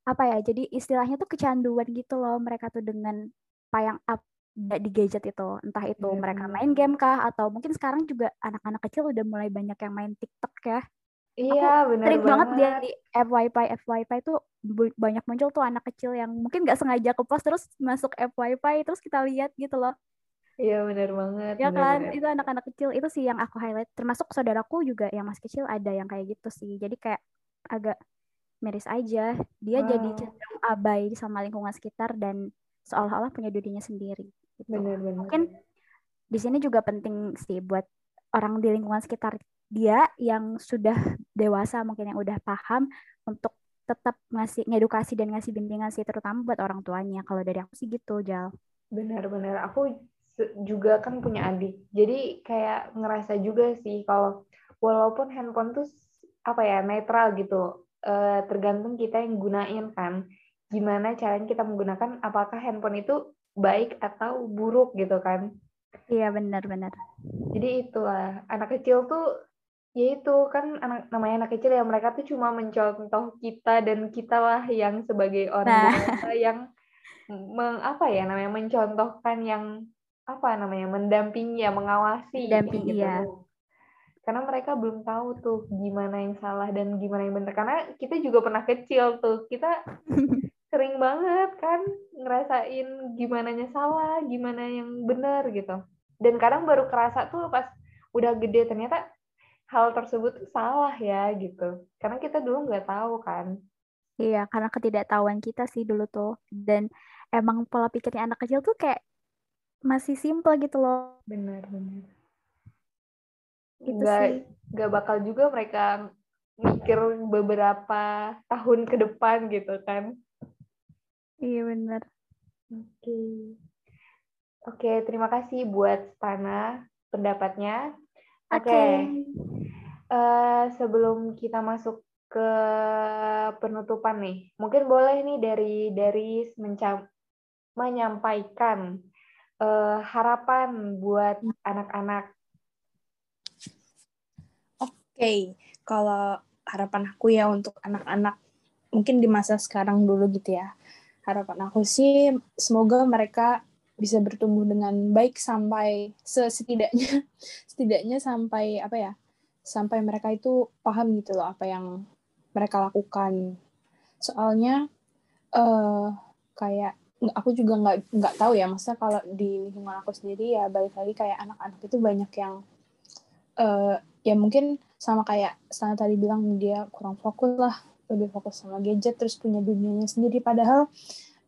apa 0.02 0.22
ya 0.34 0.38
jadi 0.42 0.66
istilahnya 0.72 1.16
tuh 1.20 1.28
kecanduan 1.30 1.86
gitu 1.94 2.18
loh 2.18 2.36
mereka 2.42 2.68
tuh 2.68 2.82
dengan 2.82 3.28
apa 3.72 3.78
yang 3.80 3.98
up 4.04 4.20
di 4.52 4.90
gadget 4.92 5.24
itu 5.24 5.48
entah 5.64 5.84
itu 5.88 6.08
yeah. 6.12 6.20
mereka 6.20 6.44
main 6.44 6.76
game 6.76 6.94
kah 7.00 7.24
atau 7.24 7.48
mungkin 7.48 7.72
sekarang 7.72 8.04
juga 8.04 8.28
anak-anak 8.44 8.84
kecil 8.84 9.08
udah 9.08 9.24
mulai 9.24 9.48
banyak 9.48 9.78
yang 9.80 9.94
main 9.96 10.12
TikTok 10.12 10.52
ya 10.64 10.80
Iya 11.32 11.88
benar 11.88 12.06
Sering 12.12 12.22
banget 12.28 12.48
dia 12.60 12.70
di 12.84 12.90
FYP 13.16 13.56
FYP 13.82 14.10
itu 14.20 14.32
banyak 15.00 15.24
muncul 15.24 15.48
tuh 15.48 15.64
anak 15.64 15.82
kecil 15.88 16.12
yang 16.12 16.28
mungkin 16.28 16.68
nggak 16.68 16.76
sengaja 16.76 17.16
ke 17.16 17.22
post 17.24 17.44
terus 17.44 17.64
masuk 17.80 18.12
FYP 18.20 18.84
terus 18.84 19.00
kita 19.00 19.24
lihat 19.24 19.50
gitu 19.56 19.80
loh. 19.80 19.96
Iya 20.60 20.84
benar 20.84 21.08
banget. 21.16 21.54
Ya 21.56 21.68
benar, 21.72 21.80
kan, 21.80 21.98
benar. 22.04 22.12
itu 22.12 22.26
anak-anak 22.28 22.64
kecil 22.68 22.88
itu 22.92 23.08
sih 23.08 23.24
yang 23.24 23.40
aku 23.40 23.56
highlight. 23.56 23.88
Termasuk 23.96 24.28
saudaraku 24.30 24.84
juga 24.84 25.08
yang 25.08 25.24
masih 25.24 25.42
kecil 25.48 25.64
ada 25.64 25.88
yang 25.88 26.04
kayak 26.04 26.36
gitu 26.36 26.48
sih. 26.52 26.76
Jadi 26.76 27.00
kayak 27.00 27.24
agak 27.66 27.96
miris 28.60 28.84
aja. 28.84 29.34
Dia 29.58 29.78
jadi 29.82 30.08
Wow. 30.12 30.18
cenderung 30.20 30.60
abai 30.68 31.02
sama 31.16 31.40
lingkungan 31.40 31.72
sekitar 31.72 32.14
dan 32.20 32.52
seolah-olah 32.84 33.32
punya 33.32 33.48
dirinya 33.48 33.80
sendiri. 33.80 34.28
Gitu. 34.60 34.68
Benar 34.68 35.00
benar. 35.00 35.18
Mungkin 35.24 35.42
di 36.28 36.38
sini 36.38 36.60
juga 36.60 36.84
penting 36.84 37.32
sih 37.40 37.64
buat 37.64 37.88
orang 38.36 38.60
di 38.60 38.68
lingkungan 38.68 39.00
sekitar 39.00 39.40
dia 39.72 40.04
yang 40.20 40.60
sudah 40.60 40.94
dewasa 41.32 41.82
mungkin 41.82 42.12
yang 42.12 42.18
udah 42.20 42.38
paham 42.44 42.88
untuk 43.24 43.56
tetap 43.82 44.16
ngasih 44.30 44.64
ngedukasi 44.64 45.18
dan 45.18 45.34
ngasih 45.34 45.52
bimbingan 45.52 45.90
sih 45.90 46.06
terutama 46.06 46.46
buat 46.46 46.60
orang 46.62 46.80
tuanya. 46.86 47.26
Kalau 47.26 47.42
dari 47.42 47.58
aku 47.60 47.74
sih 47.74 47.90
gitu, 47.90 48.22
Jal. 48.22 48.54
Benar-benar. 48.88 49.66
Aku 49.68 49.90
juga 50.64 51.02
kan 51.02 51.20
punya 51.20 51.50
adik. 51.52 51.76
Jadi 51.92 52.40
kayak 52.46 52.96
ngerasa 52.96 53.36
juga 53.42 53.76
sih 53.82 54.06
kalau 54.08 54.48
walaupun 54.80 55.28
handphone 55.34 55.76
tuh 55.76 55.86
apa 56.42 56.62
ya 56.64 56.78
netral 56.82 57.36
gitu, 57.36 57.86
eh, 58.02 58.40
tergantung 58.48 58.96
kita 58.96 59.20
yang 59.20 59.36
gunain 59.36 59.86
kan. 59.92 60.26
Gimana 60.72 61.12
caranya 61.18 61.44
kita 61.44 61.62
menggunakan? 61.66 62.24
Apakah 62.24 62.56
handphone 62.56 63.04
itu 63.04 63.34
baik 63.52 64.00
atau 64.00 64.48
buruk 64.48 64.96
gitu 64.96 65.20
kan? 65.20 65.52
Iya 66.08 66.32
benar-benar. 66.32 66.92
Jadi 67.52 67.88
itulah 67.88 68.40
anak 68.48 68.80
kecil 68.80 69.04
tuh 69.04 69.51
ya 69.92 70.16
itu 70.16 70.34
kan 70.48 70.80
anak 70.80 71.12
namanya 71.12 71.44
anak 71.44 71.50
kecil 71.56 71.72
ya 71.72 71.84
mereka 71.84 72.16
tuh 72.16 72.24
cuma 72.24 72.48
mencontoh 72.48 73.36
kita 73.44 73.84
dan 73.84 74.08
kita 74.08 74.40
lah 74.40 74.64
yang 74.66 75.04
sebagai 75.04 75.52
orang 75.52 75.68
Nah. 75.68 75.92
dewasa 75.92 76.30
yang 76.32 76.58
meng, 77.28 77.76
apa 77.80 78.08
ya 78.08 78.24
namanya 78.24 78.50
mencontohkan 78.50 79.38
yang 79.44 79.64
apa 80.24 80.54
namanya 80.56 80.86
mendampingi 80.88 81.60
ya 81.60 81.70
mengawasi 81.74 82.48
Mendampingi, 82.48 82.94
gitu. 82.94 83.04
iya. 83.04 83.26
Karena 84.22 84.46
mereka 84.46 84.78
belum 84.78 85.02
tahu 85.02 85.42
tuh 85.42 85.58
gimana 85.68 86.22
yang 86.22 86.38
salah 86.38 86.70
dan 86.70 86.96
gimana 87.02 87.26
yang 87.26 87.34
benar. 87.42 87.52
Karena 87.52 87.76
kita 87.98 88.22
juga 88.22 88.38
pernah 88.38 88.62
kecil 88.62 89.18
tuh. 89.18 89.50
Kita 89.50 89.82
sering 90.70 90.96
banget 91.02 91.58
kan 91.58 91.82
ngerasain 92.16 93.18
gimana 93.18 93.50
nya 93.50 93.66
salah, 93.74 94.22
gimana 94.24 94.62
yang 94.62 95.04
benar 95.04 95.50
gitu. 95.50 95.82
Dan 96.22 96.38
kadang 96.38 96.64
baru 96.64 96.86
kerasa 96.86 97.28
tuh 97.34 97.50
pas 97.50 97.66
udah 98.14 98.38
gede 98.38 98.70
ternyata 98.70 99.10
hal 99.72 99.96
tersebut 99.96 100.36
tuh 100.36 100.48
salah 100.52 100.92
ya 101.00 101.32
gitu. 101.40 101.88
Karena 101.96 102.20
kita 102.20 102.44
dulu 102.44 102.68
nggak 102.68 102.84
tahu 102.84 103.24
kan. 103.24 103.56
Iya, 104.20 104.44
karena 104.52 104.68
ketidaktahuan 104.68 105.40
kita 105.40 105.64
sih 105.64 105.88
dulu 105.88 106.04
tuh. 106.06 106.36
Dan 106.52 106.92
emang 107.32 107.64
pola 107.64 107.88
pikirnya 107.88 108.28
anak 108.28 108.44
kecil 108.44 108.60
tuh 108.60 108.76
kayak 108.76 109.00
masih 109.80 110.14
simple 110.14 110.52
gitu 110.60 110.76
loh. 110.78 111.24
Benar, 111.24 111.64
benar. 111.72 112.04
Gitu 113.80 113.96
Nggak, 113.98 114.20
sih. 114.20 114.36
nggak 114.76 114.90
bakal 114.92 115.16
juga 115.24 115.48
mereka 115.48 115.84
mikir 116.60 116.98
beberapa 117.26 118.36
tahun 118.46 118.84
ke 118.86 118.96
depan 119.00 119.48
gitu 119.48 119.80
kan. 119.88 120.14
Iya 121.42 121.66
benar. 121.66 122.02
Oke. 122.70 123.18
Oke, 124.62 125.02
terima 125.02 125.26
kasih 125.26 125.66
buat 125.66 126.14
Stana 126.14 126.86
pendapatnya. 127.10 127.98
Oke. 128.52 128.84
Eh, 130.12 130.64
sebelum 130.76 131.32
kita 131.40 131.64
masuk 131.64 132.04
ke 132.28 132.50
penutupan 133.60 134.20
nih, 134.20 134.52
mungkin 134.60 134.84
boleh 134.84 135.24
nih 135.24 135.38
dari 135.40 135.76
dari 135.92 136.30
menyampaikan 137.72 139.00
eh, 139.56 139.98
harapan 140.04 141.00
buat 141.00 141.40
anak-anak. 141.64 142.36
Oke, 144.84 145.56
kalau 145.88 146.36
harapan 146.68 147.02
aku 147.08 147.32
ya 147.32 147.48
untuk 147.48 147.76
anak-anak 147.80 148.36
mungkin 148.92 149.24
di 149.24 149.28
masa 149.32 149.56
sekarang 149.56 150.04
dulu 150.04 150.28
gitu 150.28 150.60
ya. 150.60 150.76
Harapan 151.24 151.72
aku 151.72 151.88
sih 151.88 152.36
semoga 152.58 153.08
mereka 153.08 153.64
bisa 154.02 154.18
bertumbuh 154.18 154.66
dengan 154.66 155.14
baik 155.14 155.38
sampai 155.38 156.10
se- 156.26 156.50
setidaknya 156.50 157.22
setidaknya 157.70 158.18
sampai 158.18 158.82
apa 158.82 158.96
ya? 158.98 159.12
Sampai 159.62 160.02
mereka 160.02 160.34
itu 160.34 160.66
paham 160.82 161.14
gitu 161.22 161.38
loh 161.38 161.54
apa 161.54 161.64
yang 161.70 162.02
mereka 162.50 162.82
lakukan. 162.90 163.54
Soalnya 164.18 164.90
eh 165.54 166.08
kayak 166.58 166.98
aku 167.30 167.54
juga 167.54 167.78
nggak 167.78 167.96
nggak 168.10 168.34
tahu 168.34 168.58
ya 168.58 168.66
masa 168.66 168.98
kalau 168.98 169.22
di 169.22 169.70
lingkungan 169.70 170.02
aku 170.02 170.10
sendiri 170.10 170.58
ya 170.58 170.66
balik 170.66 170.90
lagi 170.98 171.14
kayak 171.14 171.38
anak-anak 171.38 171.78
itu 171.78 171.96
banyak 172.02 172.30
yang 172.34 172.54
eh 173.62 173.96
ya 174.26 174.34
mungkin 174.34 174.82
sama 174.98 175.22
kayak 175.22 175.54
Sana 175.70 175.94
tadi 175.94 176.18
bilang 176.18 176.58
dia 176.58 176.86
kurang 176.90 177.14
fokus 177.18 177.54
lah 177.58 177.76
lebih 178.10 178.28
fokus 178.34 178.62
sama 178.62 178.82
gadget 178.82 179.18
terus 179.18 179.38
punya 179.38 179.62
dunianya 179.62 180.06
sendiri 180.10 180.42
padahal 180.42 180.90